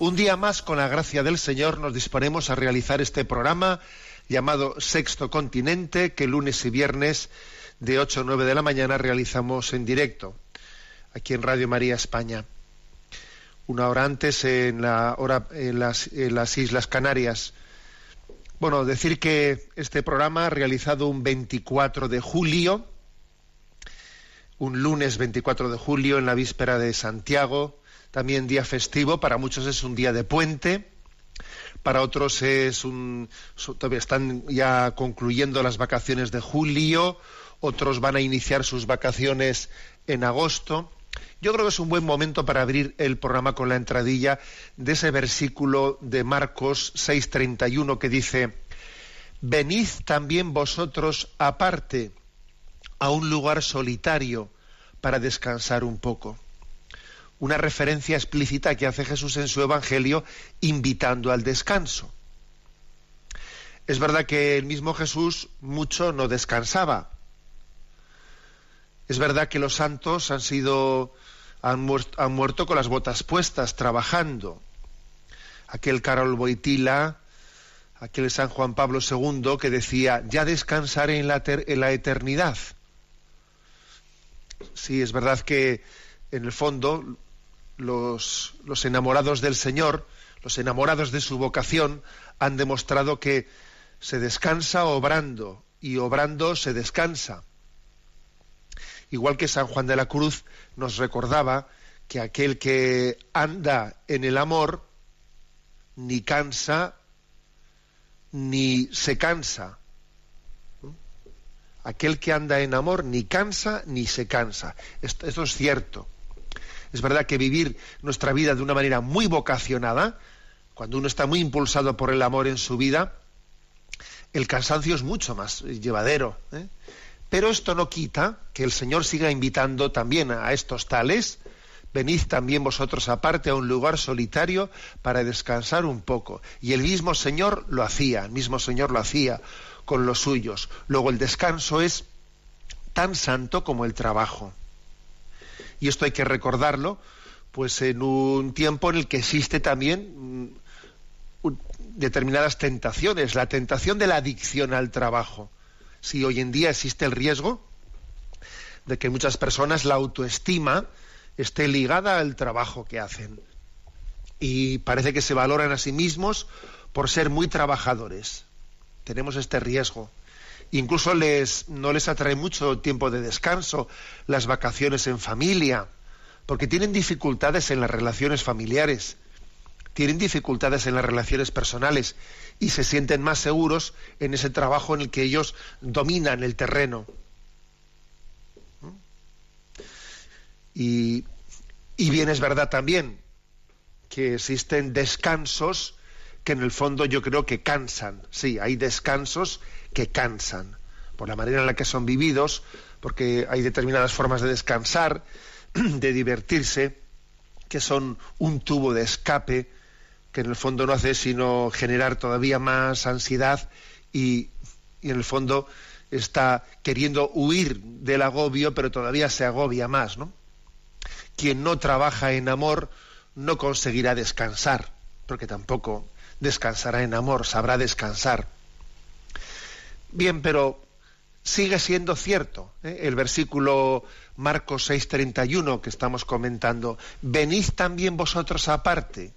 [0.00, 3.80] Un día más, con la gracia del Señor, nos disponemos a realizar este programa
[4.30, 7.28] llamado Sexto Continente, que lunes y viernes
[7.80, 10.34] de 8 a 9 de la mañana realizamos en directo,
[11.12, 12.46] aquí en Radio María España.
[13.66, 17.52] Una hora antes en, la hora, en, las, las Islas Canarias.
[18.58, 22.86] Bueno, decir que este programa realizado un 24 de julio,
[24.56, 27.79] un lunes 24 de julio en la víspera de Santiago,
[28.10, 30.88] también día festivo, para muchos es un día de puente,
[31.82, 33.28] para otros es un
[33.92, 37.18] están ya concluyendo las vacaciones de julio,
[37.60, 39.70] otros van a iniciar sus vacaciones
[40.06, 40.90] en agosto.
[41.40, 44.38] Yo creo que es un buen momento para abrir el programa con la entradilla
[44.76, 48.54] de ese versículo de Marcos 6:31 que dice:
[49.40, 52.12] Venid también vosotros aparte
[52.98, 54.50] a un lugar solitario
[55.00, 56.36] para descansar un poco.
[57.40, 60.24] Una referencia explícita que hace Jesús en su Evangelio
[60.60, 62.12] invitando al descanso.
[63.86, 67.10] Es verdad que el mismo Jesús mucho no descansaba.
[69.08, 71.12] Es verdad que los santos han sido
[71.62, 74.62] han muerto, han muerto con las botas puestas trabajando.
[75.66, 77.18] Aquel Carol Boitila,
[78.00, 82.56] aquel San Juan Pablo II que decía, ya descansaré en la, en la eternidad.
[84.74, 85.82] Sí, es verdad que
[86.30, 87.16] en el fondo
[87.80, 88.54] los,
[88.84, 90.06] enamorados del Señor,
[90.42, 92.02] los enamorados de su vocación,
[92.38, 93.48] han demostrado que
[93.98, 97.42] se descansa obrando y obrando se descansa.
[99.10, 100.44] Igual que San Juan de la Cruz
[100.76, 101.68] nos recordaba
[102.06, 104.86] que aquel que anda en el amor
[105.96, 106.94] ni cansa
[108.32, 109.78] ni se cansa.
[111.82, 114.76] Aquel que anda en amor ni cansa ni se cansa.
[115.02, 116.06] Esto es cierto.
[116.92, 120.18] Es verdad que vivir nuestra vida de una manera muy vocacionada,
[120.74, 123.14] cuando uno está muy impulsado por el amor en su vida,
[124.32, 126.36] el cansancio es mucho más llevadero.
[126.52, 126.68] ¿eh?
[127.28, 131.38] Pero esto no quita que el Señor siga invitando también a estos tales,
[131.92, 134.70] venid también vosotros aparte a un lugar solitario
[135.02, 136.42] para descansar un poco.
[136.60, 139.40] Y el mismo Señor lo hacía, el mismo Señor lo hacía
[139.84, 140.68] con los suyos.
[140.88, 142.04] Luego el descanso es
[142.92, 144.52] tan santo como el trabajo.
[145.80, 146.98] Y esto hay que recordarlo,
[147.52, 150.52] pues en un tiempo en el que existe también
[151.42, 151.50] mm,
[151.96, 155.50] determinadas tentaciones, la tentación de la adicción al trabajo.
[156.00, 157.66] Si hoy en día existe el riesgo
[158.86, 160.86] de que muchas personas la autoestima
[161.36, 163.40] esté ligada al trabajo que hacen.
[164.38, 166.46] Y parece que se valoran a sí mismos
[166.92, 168.44] por ser muy trabajadores.
[169.04, 170.10] Tenemos este riesgo.
[170.72, 173.88] Incluso les, no les atrae mucho tiempo de descanso,
[174.26, 175.88] las vacaciones en familia,
[176.46, 179.16] porque tienen dificultades en las relaciones familiares,
[179.94, 182.14] tienen dificultades en las relaciones personales
[182.60, 187.06] y se sienten más seguros en ese trabajo en el que ellos dominan el terreno.
[190.72, 191.24] Y,
[191.96, 193.18] y bien es verdad también
[194.08, 195.96] que existen descansos
[196.44, 198.22] que en el fondo yo creo que cansan.
[198.30, 199.60] Sí, hay descansos
[199.92, 200.76] que cansan
[201.16, 202.62] por la manera en la que son vividos,
[203.00, 205.24] porque hay determinadas formas de descansar,
[205.74, 206.98] de divertirse,
[207.68, 209.70] que son un tubo de escape
[210.32, 213.68] que en el fondo no hace sino generar todavía más ansiedad
[214.12, 214.50] y,
[215.00, 215.66] y en el fondo
[216.10, 220.32] está queriendo huir del agobio, pero todavía se agobia más, ¿no?
[221.36, 222.90] Quien no trabaja en amor
[223.34, 224.92] no conseguirá descansar,
[225.26, 226.08] porque tampoco
[226.40, 228.48] descansará en amor, sabrá descansar.
[230.12, 230.82] Bien, pero
[231.42, 233.00] sigue siendo cierto ¿eh?
[233.02, 234.04] el versículo
[234.36, 236.98] Marcos 6:31 que estamos comentando.
[237.22, 239.32] Venid también vosotros aparte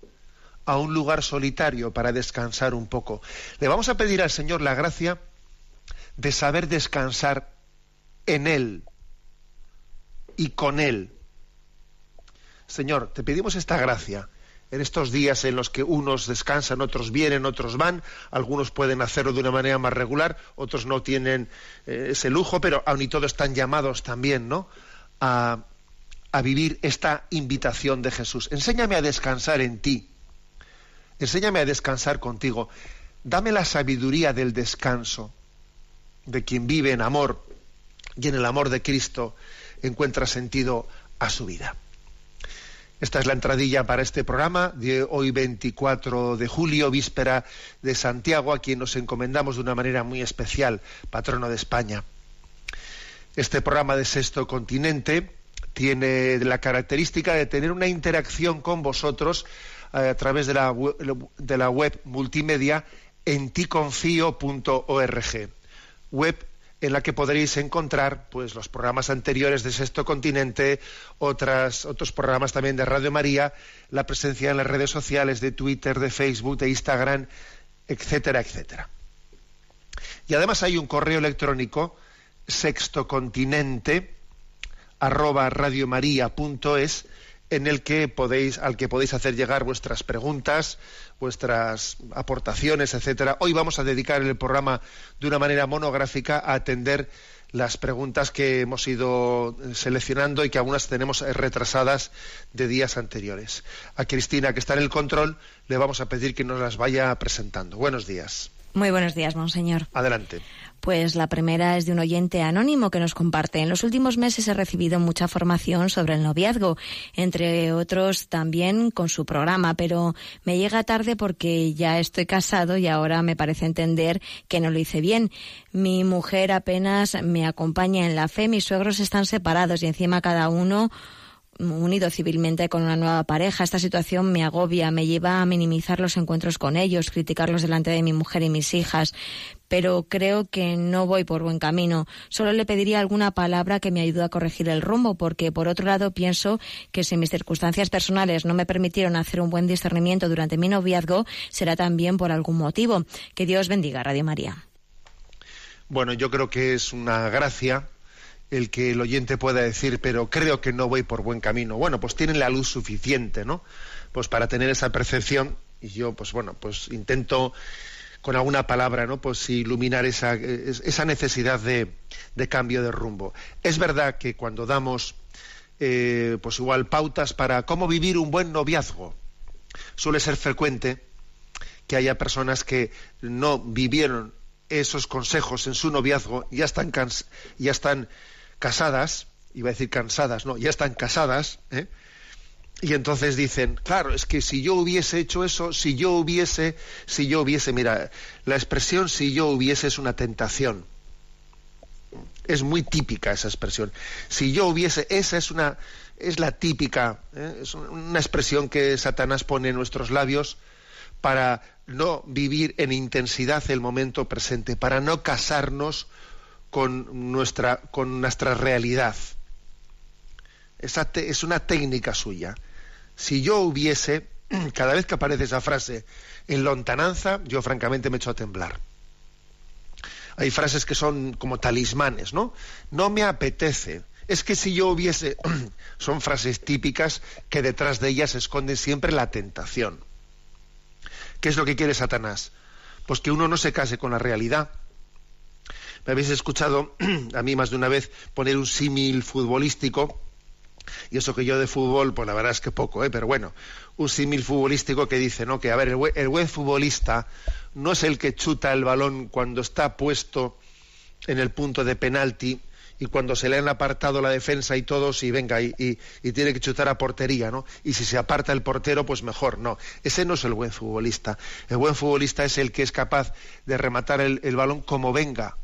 [0.65, 3.21] a un lugar solitario para descansar un poco.
[3.59, 5.19] Le vamos a pedir al Señor la gracia
[6.17, 7.51] de saber descansar
[8.25, 8.83] en Él
[10.37, 11.11] y con Él.
[12.67, 14.29] Señor, te pedimos esta gracia
[14.73, 19.31] en estos días en los que unos descansan, otros vienen, otros van, algunos pueden hacerlo
[19.31, 21.47] de una manera más regular, otros no tienen
[21.85, 24.67] eh, ese lujo, pero aun y todo están llamados también, ¿no?
[25.21, 25.59] A,
[26.31, 28.49] a vivir esta invitación de Jesús.
[28.51, 30.09] Enséñame a descansar en ti.
[31.19, 32.67] Enséñame a descansar contigo.
[33.23, 35.31] Dame la sabiduría del descanso
[36.25, 37.45] de quien vive en amor
[38.15, 39.35] y en el amor de Cristo
[39.83, 40.87] encuentra sentido
[41.19, 41.75] a su vida.
[43.03, 47.43] Esta es la entradilla para este programa de hoy 24 de julio, víspera
[47.81, 50.79] de Santiago, a quien nos encomendamos de una manera muy especial,
[51.09, 52.05] patrono de España.
[53.35, 55.29] Este programa de Sexto Continente
[55.73, 59.45] tiene la característica de tener una interacción con vosotros
[59.91, 62.85] eh, a través de la, web, multimedia
[63.25, 65.49] enticonfío.org.
[66.09, 66.45] Web
[66.83, 70.81] en la que podréis encontrar pues los programas anteriores de Sexto Continente,
[71.17, 73.53] otros programas también de Radio María,
[73.89, 77.27] la presencia en las redes sociales de Twitter, de Facebook, de Instagram,
[77.87, 78.89] etcétera, etcétera.
[80.27, 81.95] Y además hay un correo electrónico
[82.49, 84.15] sextocontinente
[84.99, 87.05] arroba radiomaria.es
[87.49, 90.79] en el que podéis, al que podéis hacer llegar vuestras preguntas,
[91.23, 93.37] vuestras aportaciones, etcétera.
[93.39, 94.81] Hoy vamos a dedicar el programa
[95.21, 97.09] de una manera monográfica a atender
[97.53, 102.11] las preguntas que hemos ido seleccionando y que algunas tenemos retrasadas
[102.51, 103.63] de días anteriores.
[103.95, 105.37] A Cristina, que está en el control,
[105.69, 107.77] le vamos a pedir que nos las vaya presentando.
[107.77, 108.51] Buenos días.
[108.73, 109.87] Muy buenos días, monseñor.
[109.93, 110.41] Adelante.
[110.79, 113.59] Pues la primera es de un oyente anónimo que nos comparte.
[113.59, 116.75] En los últimos meses he recibido mucha formación sobre el noviazgo,
[117.15, 122.87] entre otros también con su programa, pero me llega tarde porque ya estoy casado y
[122.87, 125.31] ahora me parece entender que no lo hice bien.
[125.71, 130.49] Mi mujer apenas me acompaña en la fe, mis suegros están separados y encima cada
[130.49, 130.91] uno
[131.59, 133.63] unido civilmente con una nueva pareja.
[133.63, 138.03] Esta situación me agobia, me lleva a minimizar los encuentros con ellos, criticarlos delante de
[138.03, 139.13] mi mujer y mis hijas.
[139.67, 142.05] Pero creo que no voy por buen camino.
[142.29, 145.85] Solo le pediría alguna palabra que me ayude a corregir el rumbo, porque por otro
[145.85, 146.59] lado pienso
[146.91, 151.25] que si mis circunstancias personales no me permitieron hacer un buen discernimiento durante mi noviazgo,
[151.49, 153.05] será también por algún motivo.
[153.35, 154.67] Que Dios bendiga, Radio María.
[155.89, 157.89] Bueno, yo creo que es una gracia
[158.53, 161.75] el que el oyente pueda decir, pero creo que no voy por buen camino.
[161.77, 163.63] Bueno, pues tienen la luz suficiente, ¿no?
[164.11, 167.53] Pues para tener esa percepción, y yo, pues bueno, pues intento
[168.21, 169.19] con alguna palabra, ¿no?
[169.19, 171.91] Pues iluminar esa, esa necesidad de,
[172.35, 173.33] de cambio de rumbo.
[173.63, 175.15] Es verdad que cuando damos,
[175.79, 179.15] eh, pues igual, pautas para cómo vivir un buen noviazgo,
[179.95, 181.03] suele ser frecuente
[181.87, 182.91] que haya personas que
[183.21, 184.33] no vivieron
[184.69, 186.91] esos consejos en su noviazgo, ya están,
[187.57, 188.07] ya están
[188.63, 191.87] casadas, iba a decir cansadas, no, ya están casadas, ¿eh?
[192.81, 197.27] y entonces dicen, claro, es que si yo hubiese hecho eso, si yo hubiese, si
[197.27, 198.09] yo hubiese, mira,
[198.45, 200.85] la expresión si yo hubiese es una tentación.
[202.47, 203.91] Es muy típica esa expresión.
[204.29, 205.77] Si yo hubiese, esa es una,
[206.15, 207.59] es la típica, ¿eh?
[207.63, 210.55] es una expresión que Satanás pone en nuestros labios
[211.19, 216.07] para no vivir en intensidad el momento presente, para no casarnos
[216.73, 219.15] con nuestra, con nuestra realidad.
[220.79, 222.55] Esa es una técnica suya.
[223.15, 224.27] Si yo hubiese,
[224.73, 226.03] cada vez que aparece esa frase
[226.47, 228.79] en lontananza, yo francamente me echo a temblar.
[230.35, 232.55] Hay frases que son como talismanes, ¿no?
[232.89, 234.01] No me apetece.
[234.27, 235.37] Es que si yo hubiese,
[235.99, 239.99] son frases típicas que detrás de ellas se esconde siempre la tentación.
[241.39, 242.51] ¿Qué es lo que quiere Satanás?
[243.05, 244.71] Pues que uno no se case con la realidad,
[246.05, 246.95] me habéis escuchado
[247.33, 250.19] a mí más de una vez poner un símil futbolístico,
[251.11, 253.09] y eso que yo de fútbol, pues la verdad es que poco, ¿eh?
[253.09, 253.53] pero bueno,
[253.97, 255.59] un símil futbolístico que dice, ¿no?
[255.59, 257.27] Que, a ver, el buen, el buen futbolista
[257.73, 260.57] no es el que chuta el balón cuando está puesto
[261.27, 262.59] en el punto de penalti
[262.99, 266.59] y cuando se le han apartado la defensa y todos y venga y, tiene que
[266.59, 267.65] chutar a portería, ¿no?
[267.83, 269.77] Y si se aparta el portero, pues mejor, no.
[270.03, 271.37] Ese no es el buen futbolista.
[271.69, 273.33] El buen futbolista es el que es capaz
[273.65, 275.57] de rematar el, balón como venga.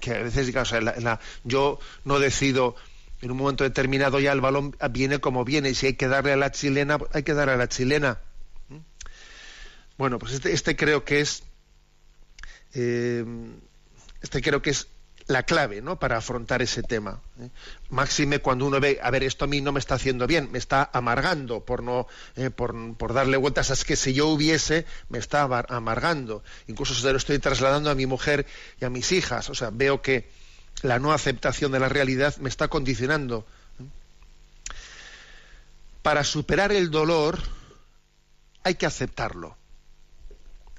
[0.00, 0.52] Que a veces
[1.44, 2.76] yo no decido
[3.22, 6.32] en un momento determinado ya el balón viene como viene y si hay que darle
[6.32, 8.20] a la chilena hay que darle a la chilena.
[9.98, 11.42] Bueno pues este, este creo que es
[12.74, 13.24] eh,
[14.22, 14.88] este creo que es
[15.30, 15.96] la clave ¿no?
[15.96, 17.20] para afrontar ese tema.
[17.40, 17.48] ¿eh?
[17.88, 20.58] Máxime cuando uno ve, a ver, esto a mí no me está haciendo bien, me
[20.58, 25.18] está amargando por no eh, por, darle vueltas a es que si yo hubiese, me
[25.18, 26.42] está amargando.
[26.66, 28.44] Incluso se lo estoy trasladando a mi mujer
[28.80, 29.48] y a mis hijas.
[29.50, 30.28] O sea, veo que
[30.82, 33.46] la no aceptación de la realidad me está condicionando.
[33.78, 33.84] ¿eh?
[36.02, 37.38] Para superar el dolor
[38.64, 39.56] hay que aceptarlo.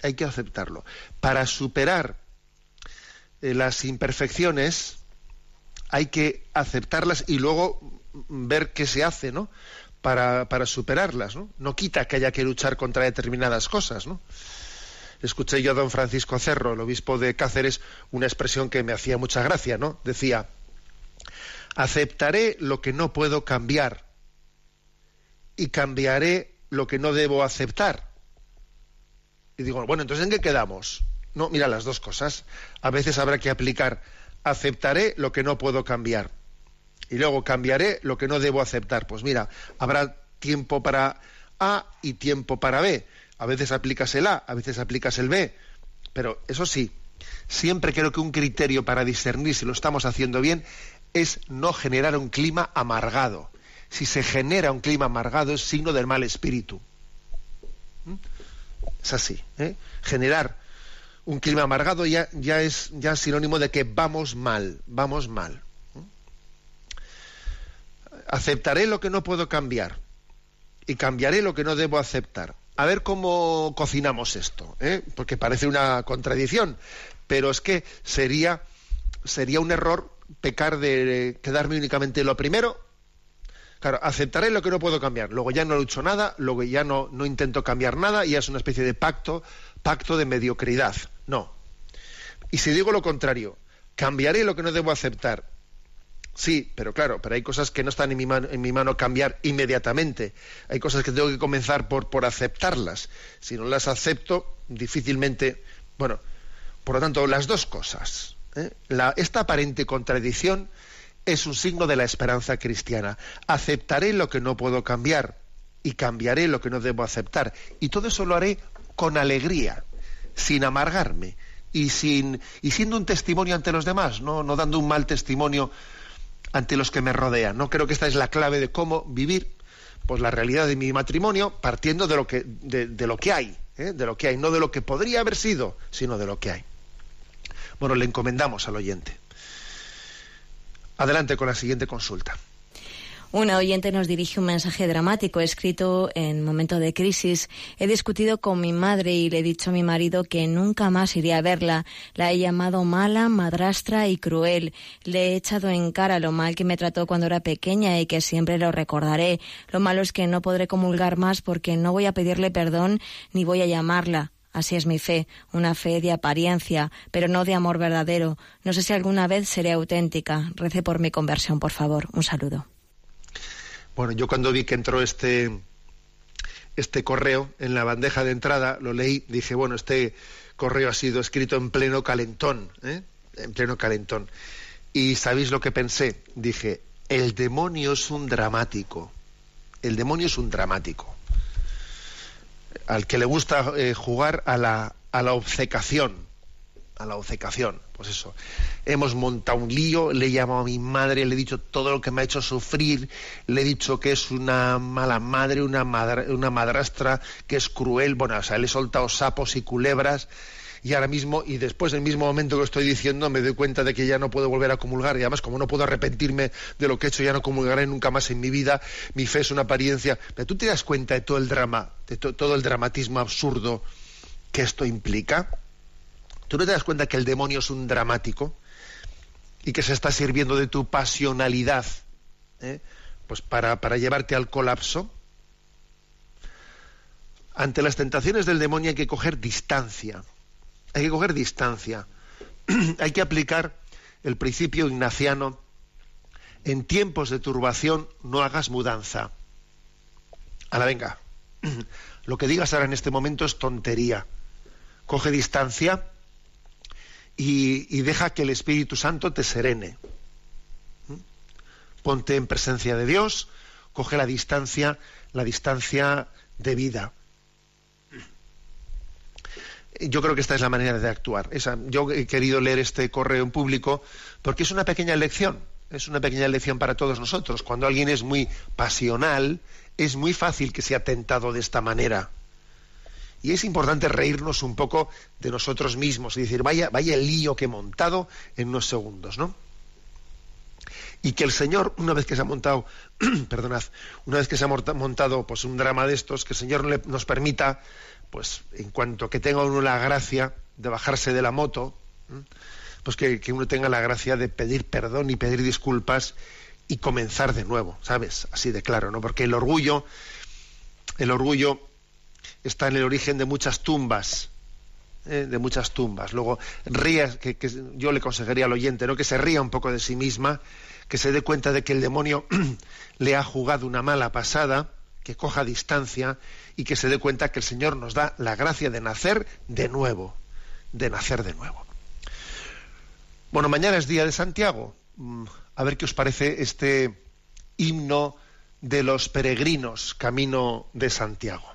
[0.04, 0.84] Hay que aceptarlo.
[1.22, 2.21] Para superar
[3.42, 4.98] eh, las imperfecciones
[5.90, 9.50] hay que aceptarlas y luego ver qué se hace, ¿no?
[10.02, 11.50] Para, superarlas, ¿no?
[11.58, 14.20] No quita que haya que luchar contra determinadas cosas, ¿no?
[15.22, 19.18] Escuché yo a don Francisco Cerro, el obispo de Cáceres, una expresión que me hacía
[19.18, 20.00] mucha gracia, ¿no?
[20.04, 20.50] Decía,
[21.76, 24.06] aceptaré lo que no puedo cambiar
[25.56, 28.10] y cambiaré lo que no debo aceptar.
[29.58, 31.04] Y digo, bueno, entonces ¿en qué quedamos?
[31.34, 32.46] No, mira las dos cosas.
[32.82, 34.02] A veces habrá que aplicar
[34.44, 36.32] aceptaré lo que no puedo cambiar
[37.12, 39.06] y luego cambiaré lo que no debo aceptar.
[39.06, 41.20] Pues mira, habrá tiempo para
[41.60, 43.06] A y tiempo para B.
[43.38, 45.54] A veces aplicas el A, a veces aplicas el B.
[46.14, 46.92] Pero eso sí,
[47.48, 50.64] siempre creo que un criterio para discernir si lo estamos haciendo bien
[51.14, 53.50] es no generar un clima amargado.
[53.90, 56.80] Si se genera un clima amargado es signo del mal espíritu.
[58.06, 58.14] ¿Mm?
[59.04, 59.44] Es así.
[59.58, 59.76] ¿eh?
[60.02, 60.61] Generar
[61.32, 65.62] un clima amargado ya, ya es sinónimo de que vamos mal, vamos mal.
[68.28, 69.98] Aceptaré lo que no puedo cambiar
[70.86, 72.56] y cambiaré lo que no debo aceptar.
[72.76, 75.04] A ver cómo cocinamos esto, ¿eh?
[75.16, 76.76] porque parece una contradicción,
[77.28, 78.64] pero es que sería,
[79.24, 82.78] sería un error pecar de quedarme únicamente lo primero.
[83.82, 87.10] Claro, aceptaré lo que no puedo cambiar, luego ya no lucho nada, luego ya no,
[87.12, 89.42] no intento cambiar nada y es una especie de pacto
[89.82, 90.96] pacto de mediocridad.
[91.26, 91.52] No.
[92.52, 93.58] Y si digo lo contrario,
[93.96, 95.50] cambiaré lo que no debo aceptar.
[96.36, 98.98] Sí, pero claro, pero hay cosas que no están en mi mano, en mi mano
[98.98, 100.36] cambiar inmediatamente.
[100.70, 103.10] Hay cosas que tengo que comenzar por, por aceptarlas.
[103.40, 105.64] Si no las acepto, difícilmente.
[105.98, 106.20] Bueno,
[106.84, 108.38] por lo tanto, las dos cosas.
[108.56, 108.70] ¿eh?
[109.16, 110.70] esta aparente contradicción
[111.26, 113.18] es un signo de la esperanza cristiana.
[113.48, 115.38] Aceptaré lo que no puedo cambiar
[115.84, 117.54] y cambiaré lo que no debo aceptar.
[117.80, 118.60] Y todo eso lo haré
[118.96, 119.84] con alegría,
[120.36, 121.38] sin amargarme
[121.72, 124.44] y, sin, y siendo un testimonio ante los demás, ¿no?
[124.44, 125.72] no dando un mal testimonio
[126.54, 127.58] ante los que me rodean.
[127.58, 129.56] No creo que esta es la clave de cómo vivir
[130.06, 133.94] pues la realidad de mi matrimonio partiendo de lo que, de, lo que hay, ¿eh?
[133.94, 136.52] de lo que hay, no de lo que podría haber sido, sino de lo que
[136.52, 136.64] hay.
[137.80, 139.21] Bueno, le encomendamos al oyente.
[141.02, 142.38] Adelante con la siguiente consulta.
[143.32, 147.50] Una oyente nos dirige un mensaje dramático escrito en momento de crisis.
[147.80, 151.16] He discutido con mi madre y le he dicho a mi marido que nunca más
[151.16, 151.86] iría a verla.
[152.14, 154.76] La he llamado mala, madrastra y cruel.
[155.04, 158.22] Le he echado en cara lo mal que me trató cuando era pequeña y que
[158.22, 159.40] siempre lo recordaré.
[159.72, 163.00] Lo malo es que no podré comulgar más porque no voy a pedirle perdón
[163.34, 164.34] ni voy a llamarla.
[164.54, 168.38] Así es mi fe, una fe de apariencia, pero no de amor verdadero.
[168.64, 170.52] No sé si alguna vez seré auténtica.
[170.56, 172.08] Rece por mi conversión, por favor.
[172.12, 172.68] Un saludo.
[173.96, 175.62] Bueno, yo cuando vi que entró este,
[176.76, 180.16] este correo en la bandeja de entrada, lo leí, dije, bueno, este
[180.56, 183.02] correo ha sido escrito en pleno calentón, ¿eh?
[183.38, 184.30] en pleno calentón.
[184.94, 186.22] Y ¿sabéis lo que pensé?
[186.36, 189.12] Dije, el demonio es un dramático.
[189.82, 191.16] El demonio es un dramático.
[192.88, 196.16] Al que le gusta eh, jugar a la, a la obcecación,
[196.98, 197.82] a la obcecación.
[197.94, 198.34] Pues eso,
[198.86, 202.02] hemos montado un lío, le he llamado a mi madre, le he dicho todo lo
[202.02, 203.10] que me ha hecho sufrir,
[203.48, 208.38] le he dicho que es una mala madre, una, una madrastra, que es cruel, bueno,
[208.38, 210.28] o sea, le he soltado sapos y culebras
[210.84, 213.94] y ahora mismo, y después del mismo momento que estoy diciendo, me doy cuenta de
[213.94, 216.98] que ya no puedo volver a comulgar, y además como no puedo arrepentirme de lo
[216.98, 218.82] que he hecho, ya no comulgaré nunca más en mi vida,
[219.14, 220.18] mi fe es una apariencia.
[220.34, 223.84] Pero tú te das cuenta de todo el drama, de todo el dramatismo absurdo
[224.52, 225.60] que esto implica.
[226.48, 228.58] ¿Tú no te das cuenta que el demonio es un dramático
[229.64, 231.86] y que se está sirviendo de tu pasionalidad
[232.60, 232.82] ¿eh?
[233.28, 235.14] pues para, para llevarte al colapso?
[237.54, 240.24] Ante las tentaciones del demonio hay que coger distancia.
[240.94, 242.08] Hay que coger distancia.
[243.00, 243.76] hay que aplicar
[244.24, 245.60] el principio ignaciano.
[246.64, 249.32] En tiempos de turbación no hagas mudanza.
[250.72, 251.18] la venga.
[252.26, 254.28] Lo que digas ahora en este momento es tontería.
[255.06, 256.06] Coge distancia
[257.36, 259.98] y, deja que el Espíritu Santo te serene.
[261.08, 261.16] ¿Mm?
[262.04, 263.48] Ponte en presencia de Dios,
[263.94, 265.00] coge la distancia,
[265.34, 266.28] la distancia
[266.60, 267.14] de vida.
[270.10, 271.50] Yo creo que esta es la manera de actuar.
[271.52, 274.02] Esa, yo he querido leer este correo en público
[274.42, 277.64] porque es una pequeña lección, es una pequeña lección para todos nosotros.
[277.64, 279.60] Cuando alguien es muy pasional,
[279.98, 282.30] es muy fácil que sea tentado de esta manera.
[283.44, 287.56] Y es importante reírnos un poco de nosotros mismos y decir, vaya, vaya el lío
[287.56, 289.56] que he montado en unos segundos, ¿no?
[291.24, 292.86] Y que el Señor, una vez que se ha montado,
[293.50, 293.84] perdonad,
[294.26, 297.26] una vez que se ha montado pues un drama de estos, que el Señor nos
[297.26, 297.82] permita,
[298.32, 301.96] pues en cuanto que tenga uno la gracia de bajarse de la moto,
[303.04, 306.34] pues que, que uno tenga la gracia de pedir perdón y pedir disculpas
[306.88, 308.48] y comenzar de nuevo, ¿sabes?
[308.52, 309.22] Así de claro, ¿no?
[309.22, 310.06] Porque el orgullo,
[311.20, 311.80] el orgullo
[312.64, 314.50] está en el origen de muchas tumbas,
[315.26, 315.48] ¿eh?
[315.50, 316.34] de muchas tumbas.
[316.34, 317.58] Luego, ría, que,
[317.96, 319.16] yo le consejería al oyente, ¿no?
[319.16, 320.62] Que se ría un poco de sí misma,
[321.08, 322.46] que se dé cuenta de que el demonio
[323.18, 324.90] le ha jugado una mala pasada,
[325.24, 326.38] que coja distancia
[326.76, 329.90] y que se dé cuenta que el Señor nos da la gracia de nacer de
[329.90, 330.36] nuevo,
[330.92, 331.86] de nacer de nuevo.
[333.52, 334.96] Bueno, mañana es día de Santiago.
[335.18, 337.22] Mm, a ver qué os parece este
[337.78, 338.36] himno
[338.82, 341.68] de los peregrinos camino de Santiago.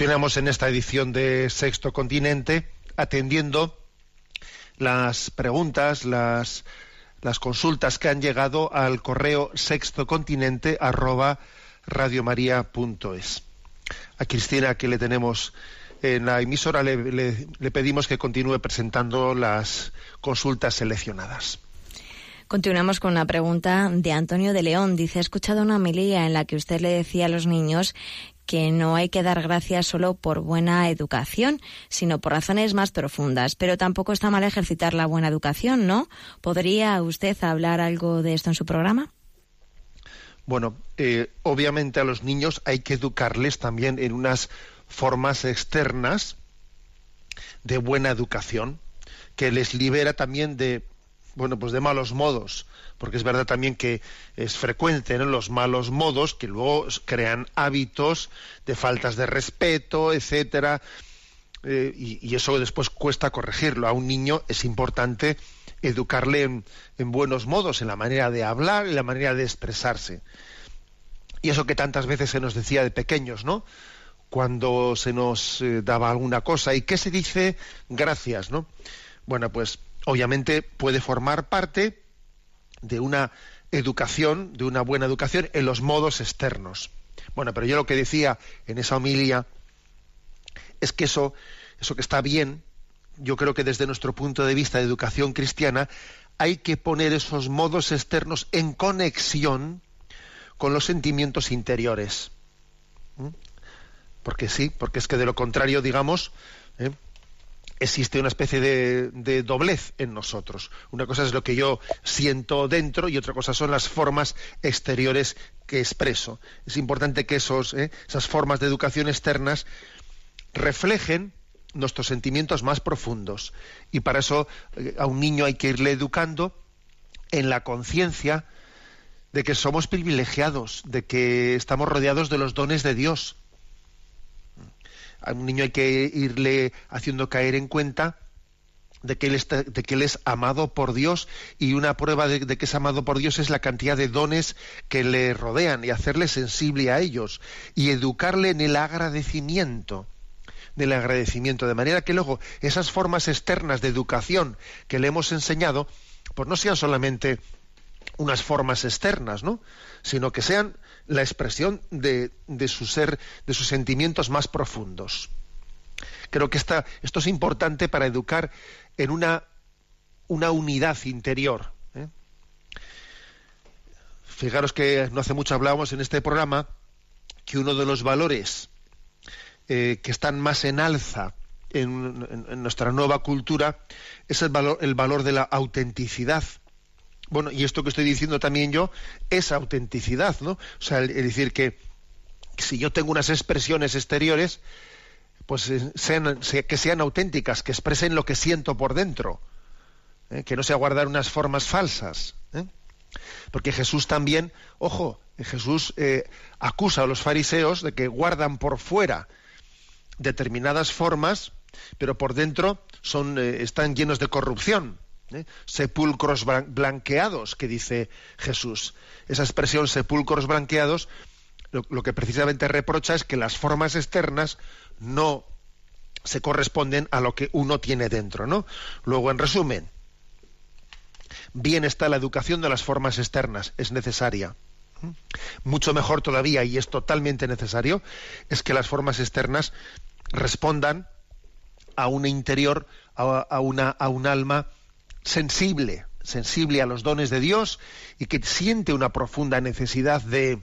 [0.00, 3.76] Continuamos en esta edición de Sexto Continente atendiendo
[4.78, 6.64] las preguntas, las,
[7.38, 11.38] consultas que han llegado al correo sextocontinente arroba
[11.84, 13.42] radiomaria.es.
[14.16, 15.52] A Cristina que le tenemos
[16.00, 16.96] en la emisora le,
[17.70, 21.58] pedimos que continúe presentando las consultas seleccionadas.
[22.48, 24.96] Continuamos con una pregunta de Antonio de León.
[24.96, 27.94] Dice, he escuchado una homilía en la que usted le decía a los niños
[28.50, 33.54] que no hay que dar gracias solo por buena educación, sino por razones más profundas.
[33.54, 36.08] Pero tampoco está mal ejercitar la buena educación, ¿no?
[36.40, 39.12] ¿Podría usted hablar algo de esto en su programa?
[40.46, 44.50] Bueno, eh, obviamente a los niños hay que educarles también en unas
[44.88, 46.34] formas externas
[47.62, 48.80] de buena educación,
[49.36, 50.82] que les libera también de
[51.36, 52.66] bueno, pues de malos modos,
[53.00, 54.02] porque es verdad también que
[54.36, 58.28] es frecuente en los malos modos que luego crean hábitos
[58.66, 60.82] de faltas de respeto, etcétera,
[61.62, 63.88] eh, y, eso después cuesta corregirlo.
[63.88, 65.38] A un niño es importante
[65.80, 66.64] educarle en,
[67.10, 70.20] buenos modos, en la manera de hablar, en la manera de expresarse.
[71.40, 73.64] Y eso que tantas veces se nos decía de pequeños, ¿no?
[74.28, 77.56] Cuando se nos eh, daba alguna cosa, ¿y qué se dice?
[77.88, 78.66] Gracias, ¿no?
[79.24, 82.09] Bueno, pues obviamente puede formar parte
[82.82, 83.32] de una
[83.70, 86.90] educación, de una buena educación en los modos externos.
[87.34, 89.46] Bueno, pero yo lo que decía en esa homilia
[90.80, 91.34] es que eso,
[91.80, 92.62] eso que está bien,
[93.18, 95.88] yo creo que desde nuestro punto de vista de educación cristiana
[96.38, 99.82] hay que poner esos modos externos en conexión
[100.56, 102.32] con los sentimientos interiores.
[103.16, 103.28] ¿Mm?
[104.22, 106.32] Porque sí, porque es que de lo contrario, digamos,
[106.78, 106.90] ¿eh?
[107.80, 110.70] Existe una especie de, doblez en nosotros.
[110.90, 115.36] Una cosa es lo que yo siento dentro y otra cosa son las formas exteriores
[115.66, 116.40] que expreso.
[116.66, 119.66] Es importante que esos, eh, esas formas de educación externas
[120.52, 121.32] reflejen
[121.72, 123.52] nuestros sentimientos más profundos.
[123.90, 126.54] Y para eso eh, a un niño hay que irle educando
[127.32, 128.44] en la conciencia
[129.32, 133.36] de que somos privilegiados, de que estamos rodeados de los dones de Dios,
[135.22, 138.18] a un niño hay que irle haciendo caer en cuenta
[139.02, 141.28] de que, él de que él es amado por Dios
[141.58, 144.56] y una prueba de, que es amado por Dios es la cantidad de dones
[144.88, 147.40] que le rodean y hacerle sensible a ellos
[147.74, 150.06] y educarle en el agradecimiento
[150.76, 154.56] del agradecimiento de manera que luego esas formas externas de educación
[154.86, 155.88] que le hemos enseñado
[156.34, 157.40] pues no sean solamente
[158.18, 159.60] unas formas externas, ¿no?
[160.02, 160.76] sino que sean
[161.10, 162.30] la expresión de,
[162.68, 165.28] su ser, de sus sentimientos más profundos.
[166.30, 168.52] Creo que esto es importante para educar
[168.96, 169.42] en una,
[170.28, 171.72] una unidad interior.
[171.96, 172.06] ¿eh?
[174.22, 176.68] Fijaros que no hace mucho hablábamos en este programa
[177.44, 178.70] que uno de los valores
[179.68, 181.34] eh, que están más en alza
[181.70, 183.78] en, nuestra nueva cultura
[184.28, 186.44] es el valor, el valor de la autenticidad.
[187.30, 188.90] Bueno, y esto que estoy diciendo también yo
[189.30, 190.52] es autenticidad, ¿no?
[190.52, 191.78] O sea, es decir que
[192.58, 194.60] si yo tengo unas expresiones exteriores,
[195.46, 199.40] pues eh, que sean auténticas, que expresen lo que siento por dentro,
[200.30, 200.44] ¿eh?
[200.44, 202.34] que no sea guardar unas formas falsas.
[202.52, 202.66] ¿eh?
[203.50, 205.94] Porque Jesús también, ojo, Jesús
[206.58, 209.26] acusa a los fariseos de que guardan por fuera
[210.18, 211.52] determinadas formas,
[211.96, 214.98] pero por dentro son, están llenos de corrupción.
[215.32, 215.44] ¿Eh?
[215.66, 218.94] sepulcros blanqueados que dice Jesús.
[219.28, 221.08] Esa expresión sepulcros blanqueados
[221.72, 224.58] lo, que precisamente reprocha es que las formas externas
[224.98, 225.44] no
[226.24, 228.66] se corresponden a lo que uno tiene dentro, ¿no?
[229.04, 229.88] Luego, en resumen,
[231.52, 234.56] bien está la educación de las formas externas, es necesaria.
[235.64, 238.02] Mucho mejor todavía, y es totalmente necesario,
[238.48, 239.72] es que las formas externas
[240.32, 241.08] respondan
[241.96, 244.68] a un interior, a, una, a un alma
[245.22, 247.78] sensible, sensible a los dones de Dios
[248.18, 250.60] y que siente una profunda necesidad de,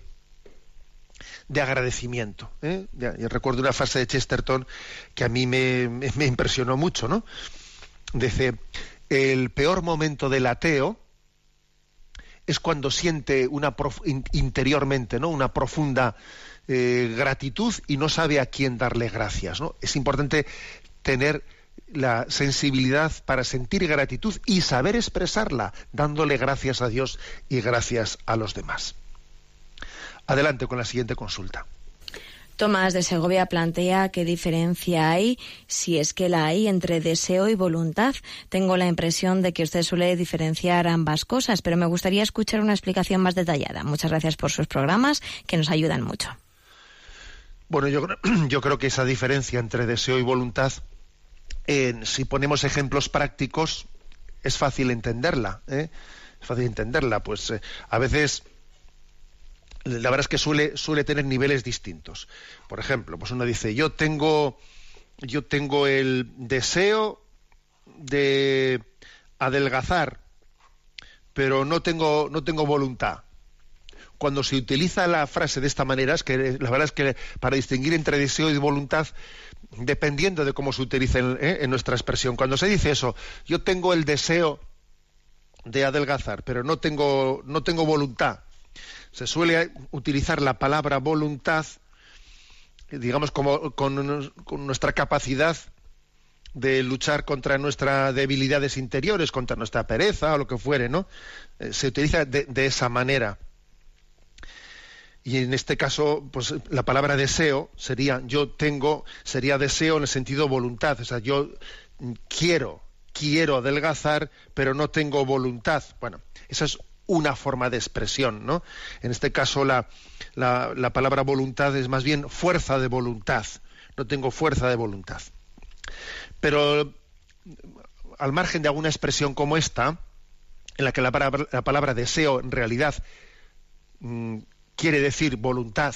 [1.47, 2.49] de agradecimiento.
[2.61, 2.87] ¿eh?
[3.29, 4.67] recuerdo una frase de Chesterton
[5.13, 5.89] que a mí me,
[6.25, 7.25] impresionó mucho, ¿no?
[8.13, 8.55] Dice,
[9.09, 10.99] el peor momento del ateo
[12.45, 13.75] es cuando siente una
[14.31, 15.27] interiormente, ¿no?
[15.27, 16.15] Una profunda
[16.69, 19.75] eh, gratitud y no sabe a quién darle gracias, ¿no?
[19.81, 20.45] Es importante
[21.01, 21.43] tener
[21.87, 28.35] la sensibilidad para sentir gratitud y saber expresarla, dándole gracias a Dios y gracias a
[28.35, 28.95] los demás.
[30.27, 31.65] Adelante con la siguiente consulta.
[32.57, 35.37] Tomás de Segovia plantea qué diferencia hay,
[35.67, 38.15] si es que la hay, entre deseo y voluntad.
[38.49, 42.73] Tengo la impresión de que usted suele diferenciar ambas cosas, pero me gustaría escuchar una
[42.73, 43.83] explicación más detallada.
[43.83, 46.35] Muchas gracias por sus programas, que nos ayudan mucho.
[47.69, 48.07] Bueno, yo,
[48.47, 50.73] yo creo que esa diferencia entre deseo y voluntad
[52.03, 53.87] si ponemos ejemplos prácticos,
[54.43, 55.61] es fácil entenderla.
[55.67, 55.89] ¿eh?
[56.41, 57.21] Es fácil entenderla.
[57.23, 58.43] Pues eh, a veces
[59.83, 62.27] la verdad es que suele, suele tener niveles distintos.
[62.67, 64.59] Por ejemplo, pues uno dice, yo tengo,
[65.19, 67.21] yo tengo el deseo
[67.97, 68.83] de
[69.39, 70.19] adelgazar,
[71.33, 73.23] pero no tengo, no tengo voluntad.
[74.17, 77.55] Cuando se utiliza la frase de esta manera, es que la verdad es que para
[77.55, 79.07] distinguir entre deseo y voluntad,
[79.77, 81.59] dependiendo de cómo se utilice en, ¿eh?
[81.61, 84.59] en nuestra expresión, cuando se dice eso, yo tengo el deseo
[85.65, 88.39] de adelgazar, pero no tengo, no tengo voluntad.
[89.11, 91.65] Se suele utilizar la palabra voluntad,
[92.91, 94.31] digamos, como con,
[94.65, 95.57] nuestra capacidad
[96.53, 101.07] de luchar contra nuestras debilidades interiores, contra nuestra pereza o lo que fuere, ¿no?
[101.59, 103.37] Eh, se utiliza de, esa manera.
[105.27, 110.07] Y en este caso, pues la palabra deseo sería yo tengo, sería deseo en el
[110.07, 111.49] sentido voluntad, o sea, yo
[112.29, 115.83] quiero, quiero adelgazar, pero no tengo voluntad.
[115.99, 118.63] Bueno, esa es una forma de expresión, ¿no?
[119.01, 119.89] En este caso la,
[120.35, 123.45] la, palabra voluntad es más bien fuerza de voluntad.
[123.97, 125.21] No tengo fuerza de voluntad.
[126.39, 126.93] Pero
[128.17, 129.99] al margen de alguna expresión como esta,
[130.77, 132.95] en la que la palabra, la palabra deseo en realidad
[133.99, 134.37] mmm,
[134.77, 135.93] quiere decir voluntad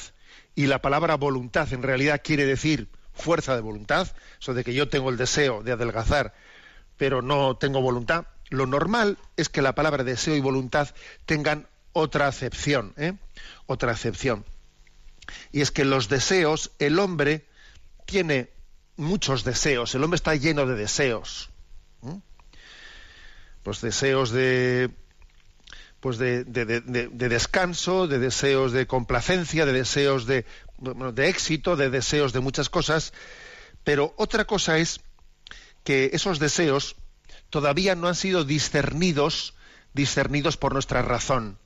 [0.56, 4.90] y la palabra voluntad en realidad quiere decir fuerza de voluntad, eso de que yo
[4.90, 6.34] tengo el deseo de adelgazar,
[6.98, 10.90] pero no tengo voluntad, lo normal es que la palabra deseo y voluntad
[11.26, 13.14] tengan otra acepción, ¿eh?
[13.66, 14.46] otra acepción.
[15.52, 17.46] Y es que los deseos, el hombre
[18.06, 18.50] tiene
[18.98, 21.50] muchos deseos, el hombre está lleno de deseos.
[22.04, 22.20] ¿eh?
[23.64, 24.90] Pues deseos de
[26.02, 30.46] pues de, de, de, de, descanso, de deseos de complacencia, de deseos de,
[30.80, 33.14] de éxito, de deseos de muchas cosas,
[33.84, 35.00] pero otra cosa es
[35.84, 36.96] que esos deseos
[37.52, 39.54] todavía no han sido discernidos,
[39.94, 41.60] discernidos por nuestra razón.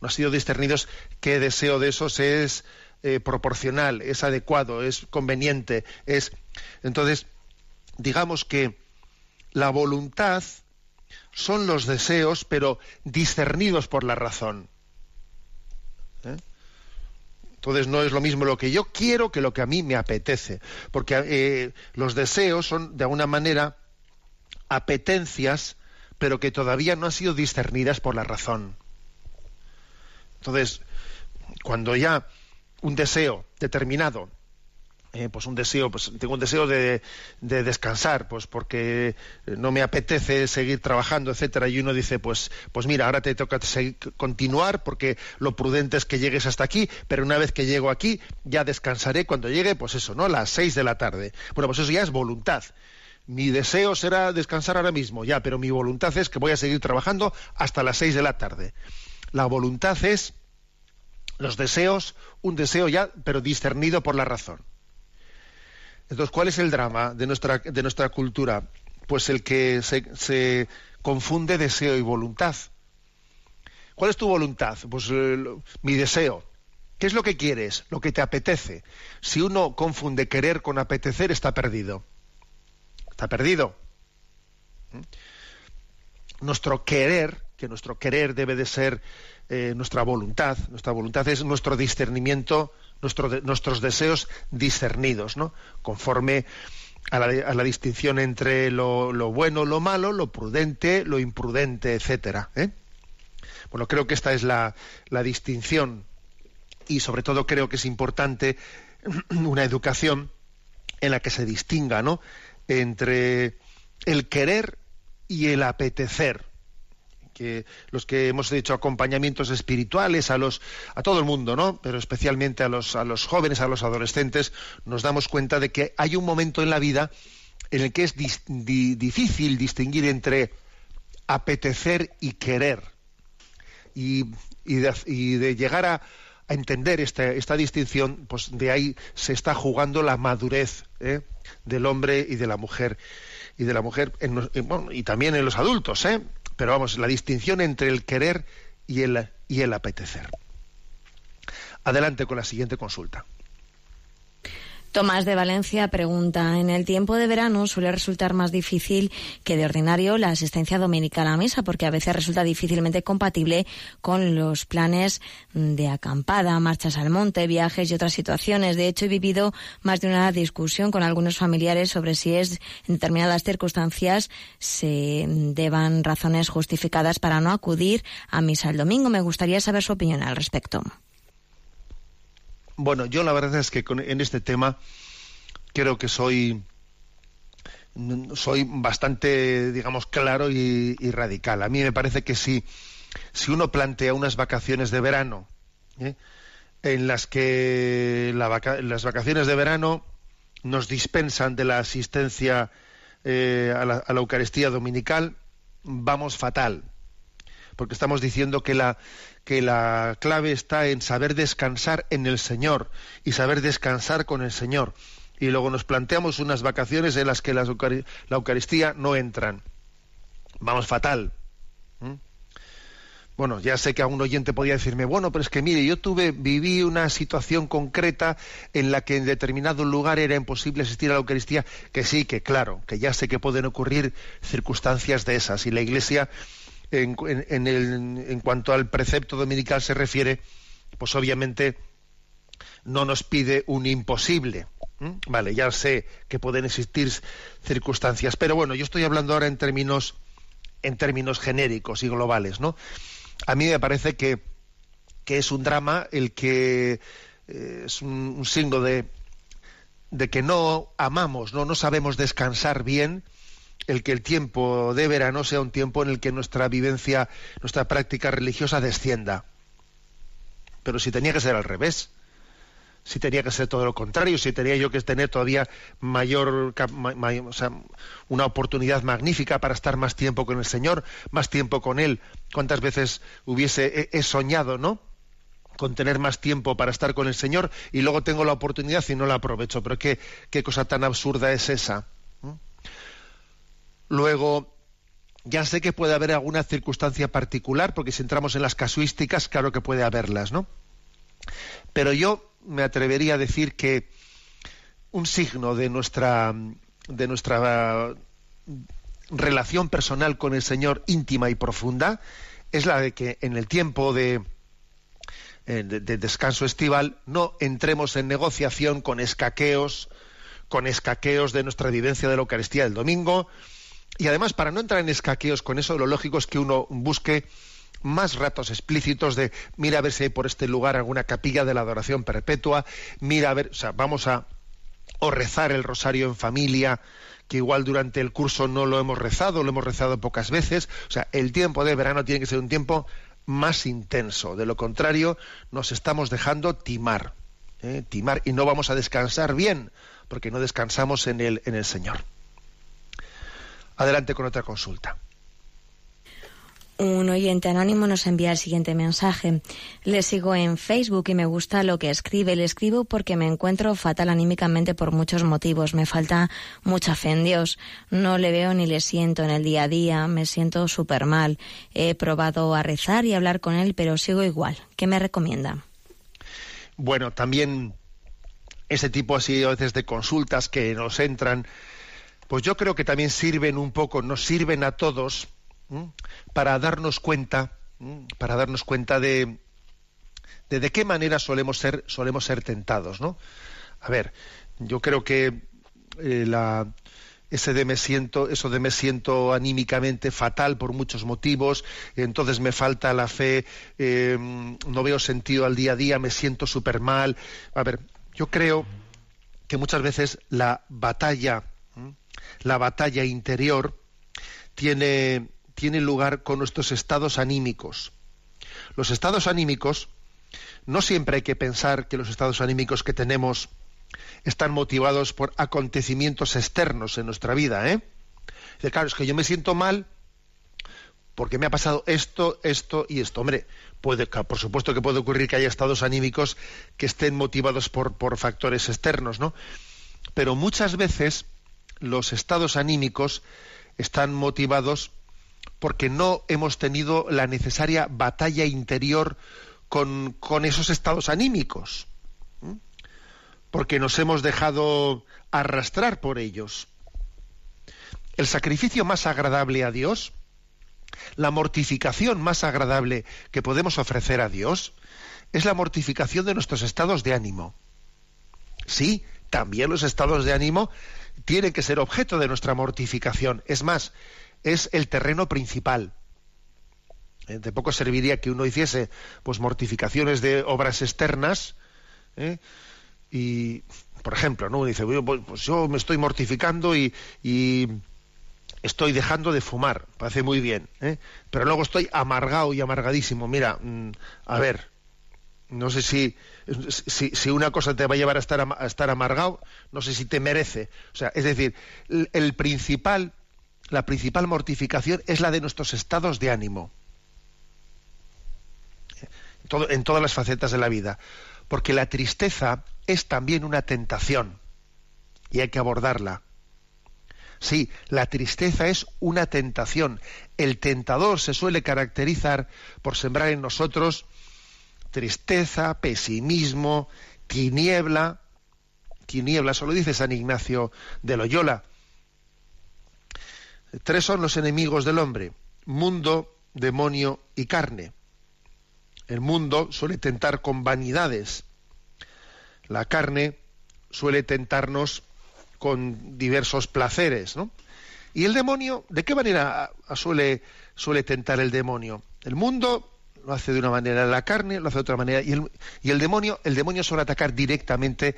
[0.00, 0.88] No han sido discernidos
[1.20, 2.64] qué deseo de esos es
[3.02, 6.30] eh, proporcional, es adecuado, es conveniente, es
[6.84, 7.26] entonces
[7.96, 8.78] digamos que
[9.50, 10.44] la voluntad
[11.32, 14.68] son los deseos, pero discernidos por la razón.
[16.24, 16.36] ¿Eh?
[17.54, 19.96] Entonces no es lo mismo lo que yo quiero que lo que a mí me
[19.96, 20.60] apetece,
[20.90, 23.76] porque eh, los deseos son de alguna manera
[24.68, 25.76] apetencias,
[26.18, 28.76] pero que todavía no han sido discernidas por la razón.
[30.36, 30.82] Entonces,
[31.64, 32.28] cuando ya
[32.80, 34.30] un deseo determinado
[35.18, 37.02] eh, pues un deseo, pues tengo un deseo de,
[37.40, 42.86] de, descansar, pues porque no me apetece seguir trabajando, etcétera, y uno dice, pues, pues
[42.86, 47.24] mira, ahora te toca seguir, continuar porque lo prudente es que llegues hasta aquí, pero
[47.24, 50.28] una vez que llego aquí, ya descansaré cuando llegue, pues eso, ¿no?
[50.28, 51.32] Las seis de la tarde.
[51.56, 52.62] Bueno, pues eso ya es voluntad.
[53.26, 56.78] Mi deseo será descansar ahora mismo, ya, pero mi voluntad es que voy a seguir
[56.78, 58.72] trabajando hasta las seis de la tarde.
[59.32, 60.34] La voluntad es
[61.38, 64.60] los deseos, un deseo ya, pero discernido por la razón.
[66.10, 68.70] Entonces, ¿cuál es el drama de nuestra, de nuestra cultura?
[69.06, 70.68] Pues el que se,
[71.02, 72.56] confunde deseo y voluntad.
[73.94, 74.78] ¿Cuál es tu voluntad?
[74.90, 75.44] Pues eh,
[75.82, 76.44] mi deseo.
[76.98, 77.84] ¿Qué es lo que quieres?
[77.90, 78.82] Lo que te apetece.
[79.20, 82.04] Si uno confunde querer con apetecer, está perdido.
[83.10, 83.76] Está perdido.
[84.92, 85.00] ¿Mm?
[86.40, 89.02] Nuestro querer, que nuestro querer debe de ser
[89.48, 90.56] eh, nuestra voluntad.
[90.70, 95.52] Nuestra voluntad es nuestro discernimiento nuestros deseos discernidos, ¿no?
[95.82, 96.46] Conforme
[97.10, 101.94] a la, a la distinción entre lo, lo, bueno, lo malo, lo prudente, lo imprudente,
[101.94, 102.50] etcétera.
[102.54, 102.70] ¿eh?
[103.70, 104.74] Bueno, creo que esta es la,
[105.08, 106.04] la distinción
[106.86, 108.56] y sobre todo creo que es importante
[109.30, 110.30] una educación
[111.00, 112.20] en la que se distinga, ¿no?
[112.66, 113.58] Entre
[114.04, 114.78] el querer
[115.28, 116.47] y el apetecer
[117.38, 120.60] que los que hemos hecho acompañamientos espirituales a los
[120.96, 121.80] a todo el mundo, ¿no?
[121.80, 124.52] Pero especialmente a los a los jóvenes, a los adolescentes,
[124.84, 127.12] nos damos cuenta de que hay un momento en la vida
[127.70, 130.50] en el que es di, di, difícil distinguir entre
[131.28, 132.82] apetecer y querer.
[133.94, 134.24] Y,
[134.64, 136.02] de, y de, llegar a,
[136.48, 141.20] entender esta, esta, distinción, pues de ahí se está jugando la madurez ¿eh?
[141.66, 142.96] del hombre y de la mujer
[143.58, 144.34] y de la mujer en,
[144.68, 146.20] bueno, y también en los adultos, ¿eh?
[146.58, 148.44] Pero vamos, la distinción entre el querer
[148.88, 150.28] y el, y el apetecer.
[151.84, 153.24] Adelante con la siguiente consulta.
[154.92, 159.12] Tomás de Valencia pregunta, en el tiempo de verano suele resultar más difícil
[159.44, 163.66] que de ordinario la asistencia dominical a misa, porque a veces resulta difícilmente compatible
[164.00, 165.20] con los planes
[165.52, 168.76] de acampada, marchas al monte, viajes y otras situaciones.
[168.76, 172.52] De hecho, he vivido más de una discusión con algunos familiares sobre si es
[172.86, 179.10] en determinadas circunstancias se deban razones justificadas para no acudir a misa el domingo.
[179.10, 180.82] Me gustaría saber su opinión al respecto.
[182.80, 184.78] Bueno, yo la verdad es que con, en este tema
[185.74, 186.62] creo que soy
[188.34, 191.64] soy bastante, digamos, claro y, radical.
[191.64, 192.62] A mí me parece que si,
[193.32, 195.48] si uno plantea unas vacaciones de verano,
[195.98, 196.14] ¿eh?
[196.84, 200.04] en las que las vacaciones de verano
[200.62, 202.70] nos dispensan de la asistencia
[203.24, 205.34] eh, la, a, la, Eucaristía Dominical,
[205.82, 206.84] vamos fatal.
[207.78, 208.98] Porque estamos diciendo que la,
[209.44, 212.90] que la clave está en saber descansar en el Señor
[213.22, 214.94] y saber descansar con el Señor
[215.38, 217.64] y luego nos planteamos unas vacaciones en las que la,
[218.30, 219.62] Eucaristía no entran.
[220.58, 221.32] Vamos fatal.
[222.00, 222.14] ¿Mm?
[223.36, 225.96] Bueno, ya sé que a un oyente podía decirme, bueno, pero es que mire, yo
[225.96, 228.36] tuve, viví una situación concreta
[228.72, 232.42] en la que en determinado lugar era imposible asistir a la Eucaristía, que sí, que
[232.42, 234.12] claro, que ya sé que pueden ocurrir
[234.42, 235.66] circunstancias de esas.
[235.66, 236.28] Y la Iglesia,
[236.90, 237.16] en,
[238.18, 240.40] en cuanto al precepto dominical se refiere,
[240.98, 241.76] pues obviamente
[242.84, 244.66] no nos pide un imposible.
[245.28, 247.12] Vale, ya sé que pueden existir
[247.62, 250.16] circunstancias, pero bueno, yo estoy hablando ahora en términos,
[250.82, 252.74] en términos genéricos y globales, ¿no?
[253.46, 254.42] A mí me parece que,
[255.24, 257.00] que es un drama el que
[257.46, 259.04] eh, es un, signo de,
[260.10, 261.64] de que no amamos, ¿no?
[261.64, 263.22] no sabemos descansar bien,
[263.86, 267.28] el que el tiempo de verano sea un tiempo en el que nuestra vivencia,
[267.62, 269.44] nuestra práctica religiosa descienda.
[270.82, 272.10] Pero si tenía que ser al revés
[273.08, 275.66] si tenía que ser todo lo contrario, si tenía yo que tener todavía
[275.98, 277.72] mayor, o sea,
[278.28, 282.20] una oportunidad magnífica para estar más tiempo con el Señor, más tiempo con Él.
[282.52, 285.00] ¿Cuántas veces hubiese he, soñado, no?
[285.78, 289.14] con tener más tiempo para estar con el Señor y luego tengo la oportunidad y
[289.14, 289.82] no la aprovecho.
[289.82, 292.08] Pero qué cosa tan absurda es esa.
[294.08, 294.74] Luego,
[295.44, 299.72] ya sé que puede haber alguna circunstancia particular, porque si entramos en las casuísticas, claro
[299.72, 300.66] que puede haberlas, ¿no?
[301.92, 304.08] Pero yo me atrevería a decir que
[305.10, 306.54] un signo de nuestra,
[307.08, 308.14] de nuestra
[309.30, 312.20] relación personal con el Señor íntima y profunda
[312.72, 314.42] es la de que en el tiempo de,
[315.66, 320.08] eh, de, descanso estival no entremos en negociación con escaqueos,
[320.68, 323.48] con escaqueos de nuestra vivencia de la Eucaristía del domingo.
[324.18, 327.44] Y además, para no entrar en escaqueos con eso, lo lógico es que uno busque
[328.02, 331.74] más ratos explícitos de mira a ver si hay por este lugar alguna capilla de
[331.74, 332.84] la adoración perpetua,
[333.20, 334.46] mira a ver, o sea, vamos a
[335.20, 337.00] o rezar el rosario en familia,
[337.48, 341.10] que igual durante el curso no lo hemos rezado, lo hemos rezado pocas veces, o
[341.10, 343.06] sea, el tiempo de verano tiene que ser un tiempo
[343.46, 345.38] más intenso, de lo contrario
[345.72, 347.34] nos estamos dejando timar,
[347.80, 348.04] ¿eh?
[348.08, 349.90] timar y no vamos a descansar bien,
[350.28, 352.18] porque no descansamos en el, en el Señor.
[353.98, 355.18] Adelante con otra consulta.
[356.98, 359.62] Un oyente anónimo nos envía el siguiente mensaje.
[360.02, 362.56] Le sigo en Facebook y me gusta lo que escribe.
[362.56, 365.94] Le escribo porque me encuentro fatal anímicamente por muchos motivos.
[365.94, 366.50] Me falta
[366.82, 367.78] mucha fe en Dios.
[368.10, 370.26] No le veo ni le siento en el día a día.
[370.26, 371.58] Me siento súper mal.
[371.94, 374.76] He probado a rezar y hablar con él, pero sigo igual.
[374.96, 375.84] ¿Qué me recomienda?
[376.96, 377.94] Bueno, también
[378.88, 381.64] ese tipo así a veces de consultas que nos entran,
[382.48, 385.48] pues yo creo que también sirven un poco, nos sirven a todos
[386.52, 387.72] para darnos cuenta,
[388.38, 389.58] para darnos cuenta de,
[390.68, 393.38] de, qué manera solemos ser, solemos ser tentados, ¿no?
[394.00, 394.32] A ver,
[394.78, 395.62] yo creo que
[396.18, 396.88] eh, la,
[397.50, 401.84] ese de me siento, eso de me siento anímicamente fatal por muchos motivos,
[402.16, 403.64] entonces me falta la fe,
[403.98, 407.36] em, no veo sentido al día a día, me siento súper mal.
[407.74, 408.00] A ver,
[408.34, 408.86] yo creo
[409.66, 411.64] que muchas veces la batalla,
[412.60, 413.98] la batalla interior
[414.74, 418.12] tiene, tiene lugar con nuestros estados anímicos.
[418.96, 420.08] Los estados anímicos,
[420.86, 423.68] no siempre hay que pensar que los estados anímicos que tenemos
[424.44, 428.00] están motivados por acontecimientos externos en nuestra vida, ¿eh?
[428.90, 430.06] claro, es que yo me siento mal
[431.34, 433.42] porque me ha pasado esto, esto y esto.
[433.42, 433.66] Hombre,
[434.00, 436.56] puede, por supuesto que puede ocurrir que haya estados anímicos
[436.96, 439.54] que estén motivados por, por factores externos, ¿no?
[440.34, 441.46] Pero muchas veces
[442.00, 443.42] los estados anímicos
[443.96, 445.10] están motivados
[445.78, 449.36] porque no hemos tenido la necesaria batalla interior
[449.88, 452.06] con, esos estados anímicos,
[453.70, 456.88] porque nos hemos dejado arrastrar por ellos.
[458.36, 460.32] El sacrificio más agradable a Dios,
[461.36, 464.92] la mortificación más agradable que podemos ofrecer a Dios,
[465.52, 467.74] es la mortificación de nuestros estados de ánimo.
[468.86, 470.90] Sí, también los estados de ánimo
[471.44, 473.62] tienen que ser objeto de nuestra mortificación.
[473.66, 474.12] Es más,
[474.62, 476.12] es el terreno principal.
[477.48, 479.10] Eh, de poco serviría que uno hiciese
[479.42, 481.76] pues mortificaciones de obras externas
[482.36, 482.58] ¿eh?
[483.30, 483.82] y
[484.22, 484.84] por ejemplo, ¿no?
[484.84, 487.88] Dice, pues, pues yo me estoy mortificando y, y
[488.82, 491.18] estoy dejando de fumar, parece muy bien, ¿eh?
[491.50, 493.48] pero luego estoy amargado y amargadísimo.
[493.48, 494.10] Mira, mm,
[494.46, 494.90] a ver,
[495.68, 496.36] no sé si,
[496.88, 499.60] si, una cosa te va a llevar a estar, a estar amargado,
[499.92, 500.88] no sé si te merece.
[501.12, 501.74] O sea, es decir,
[502.08, 503.32] el, principal,
[503.90, 506.90] la principal mortificación es la de nuestros estados de ánimo.
[509.90, 511.18] En todas las facetas de la vida.
[511.68, 514.58] Porque la tristeza es también una tentación
[515.50, 516.42] y hay que abordarla.
[517.60, 520.20] Sí, la tristeza es una tentación.
[520.56, 522.68] El tentador se suele caracterizar
[523.02, 524.24] por sembrar en nosotros
[525.10, 527.08] tristeza, pesimismo,
[527.46, 528.40] tiniebla.
[529.26, 530.90] Tiniebla, eso lo dice San Ignacio
[531.22, 531.84] de Loyola.
[534.04, 535.52] Tres son los enemigos del hombre,
[535.86, 538.12] mundo, demonio y carne.
[539.26, 541.64] El mundo suele tentar con vanidades.
[542.86, 543.58] La carne
[544.10, 545.22] suele tentarnos
[545.78, 547.70] con diversos placeres, ¿no?
[548.34, 550.62] Y el demonio, ¿de qué manera suele,
[550.94, 552.22] suele tentar el demonio?
[552.42, 553.17] El mundo
[553.48, 555.72] lo hace de una manera, la carne lo hace de otra manera, y el,
[556.02, 558.36] y el demonio, el demonio suele atacar directamente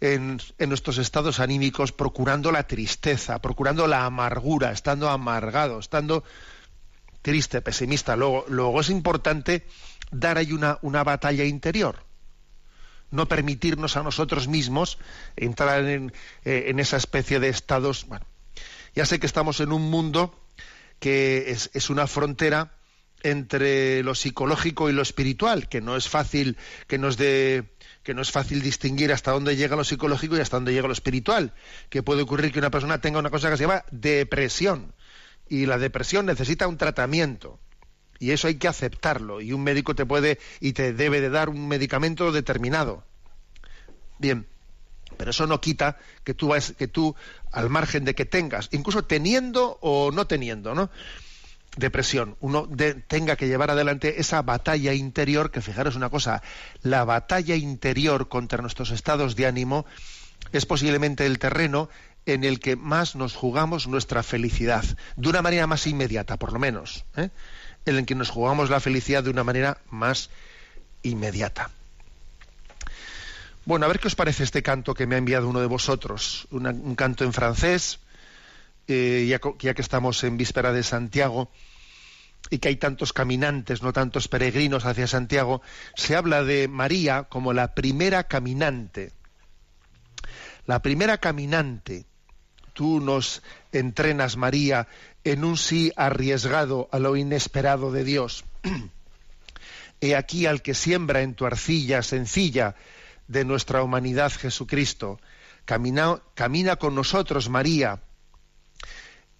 [0.00, 6.24] en, en, nuestros estados anímicos, procurando la tristeza, procurando la amargura, estando amargado, estando
[7.20, 8.16] triste, pesimista.
[8.16, 9.66] Luego, luego es importante
[10.10, 12.08] dar ahí una, una batalla interior
[13.10, 14.96] no permitirnos a nosotros mismos
[15.34, 16.12] entrar en,
[16.44, 18.06] eh, en esa especie de estados.
[18.06, 18.24] Bueno,
[18.94, 20.32] ya sé que estamos en un mundo
[21.00, 22.70] que es, es, una frontera
[23.22, 26.56] entre lo psicológico y lo espiritual, que no es fácil,
[26.86, 27.64] que nos de
[28.02, 30.92] que no es fácil distinguir hasta dónde llega lo psicológico y hasta dónde llega lo
[30.92, 31.52] espiritual,
[31.90, 34.94] que puede ocurrir que una persona tenga una cosa que se llama depresión
[35.48, 37.60] y la depresión necesita un tratamiento
[38.18, 41.48] y eso hay que aceptarlo y un médico te puede y te debe de dar
[41.48, 43.02] un medicamento determinado.
[44.18, 44.46] Bien,
[45.16, 47.16] pero eso no quita que tú que tú
[47.50, 50.90] al margen de que tengas, incluso teniendo o no teniendo, ¿no?
[51.80, 52.68] Depresión, uno
[53.08, 56.42] tenga que llevar adelante esa batalla interior, que fijaros una cosa,
[56.82, 59.86] la batalla interior contra nuestros estados de ánimo
[60.52, 61.88] es posiblemente el terreno
[62.26, 64.84] en el que más nos jugamos nuestra felicidad,
[65.16, 67.04] de una manera más inmediata, por lo menos.
[67.16, 67.30] ¿eh?
[67.86, 70.30] en el que nos jugamos la felicidad de una manera más
[71.02, 71.70] inmediata.
[73.64, 76.46] Bueno, a ver qué os parece este canto que me ha enviado uno de vosotros,
[76.50, 78.00] un canto en francés,
[78.88, 79.38] eh, ya,
[79.74, 81.50] que estamos en víspera de Santiago
[82.50, 85.62] y que hay tantos caminantes, no tantos peregrinos hacia Santiago,
[85.94, 89.12] se habla de María como la primera caminante.
[90.66, 92.06] La primera caminante.
[92.72, 93.42] Tú nos
[93.72, 94.88] entrenas, María,
[95.24, 98.44] en un sí arriesgado a lo inesperado de Dios.
[100.00, 102.74] He aquí al que siembra en tu arcilla sencilla
[103.28, 105.20] de nuestra humanidad Jesucristo.
[105.66, 108.02] Camina, camina con nosotros, María,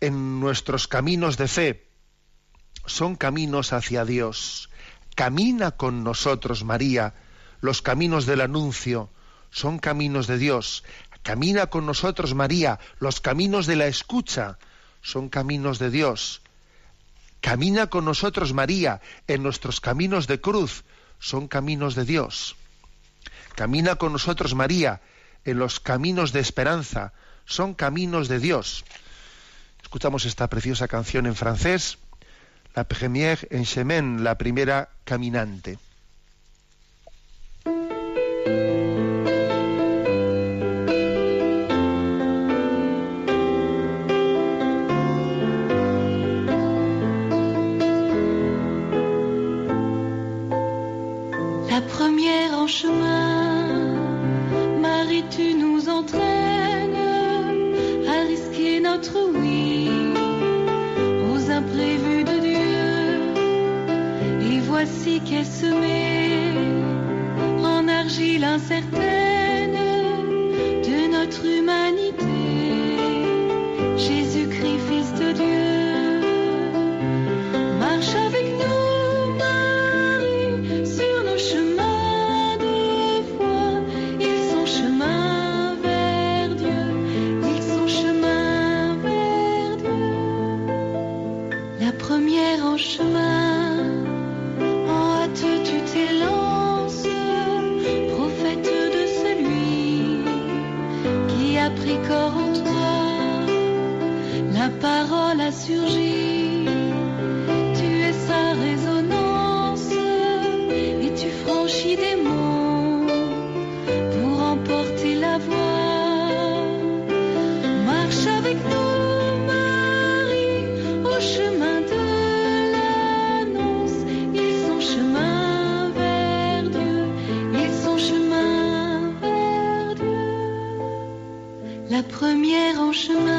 [0.00, 1.89] en nuestros caminos de fe.
[2.90, 4.68] Son caminos hacia Dios.
[5.14, 7.14] Camina con nosotros, María,
[7.60, 9.10] los caminos del anuncio.
[9.50, 10.84] Son caminos de Dios.
[11.22, 14.58] Camina con nosotros, María, los caminos de la escucha
[15.02, 16.42] son caminos de Dios.
[17.40, 20.84] Camina con nosotros María en nuestros caminos de cruz,
[21.18, 22.56] son caminos de Dios.
[23.54, 25.00] Camina con nosotros María
[25.44, 27.12] en los caminos de esperanza,
[27.46, 28.84] son caminos de Dios.
[29.82, 31.98] Escuchamos esta preciosa canción en francés,
[32.76, 35.70] La Première en Chemin, la primera caminante.
[65.24, 66.52] qu'est semée
[67.62, 69.29] en argile incertaine.
[132.92, 133.29] Première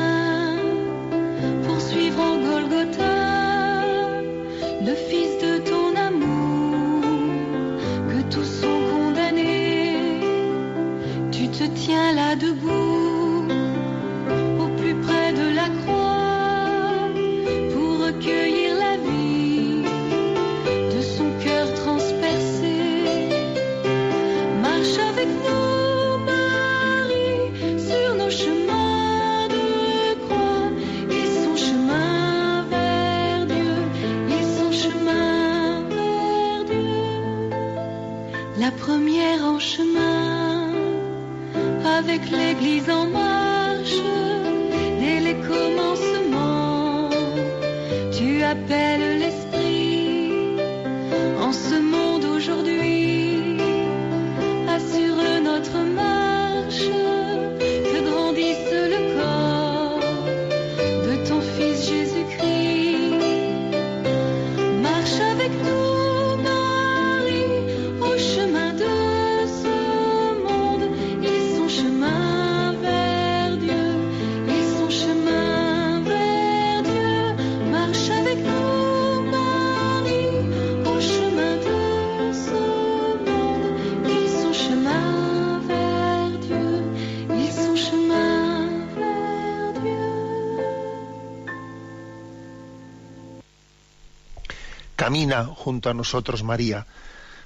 [95.02, 96.86] Camina junto a nosotros, María,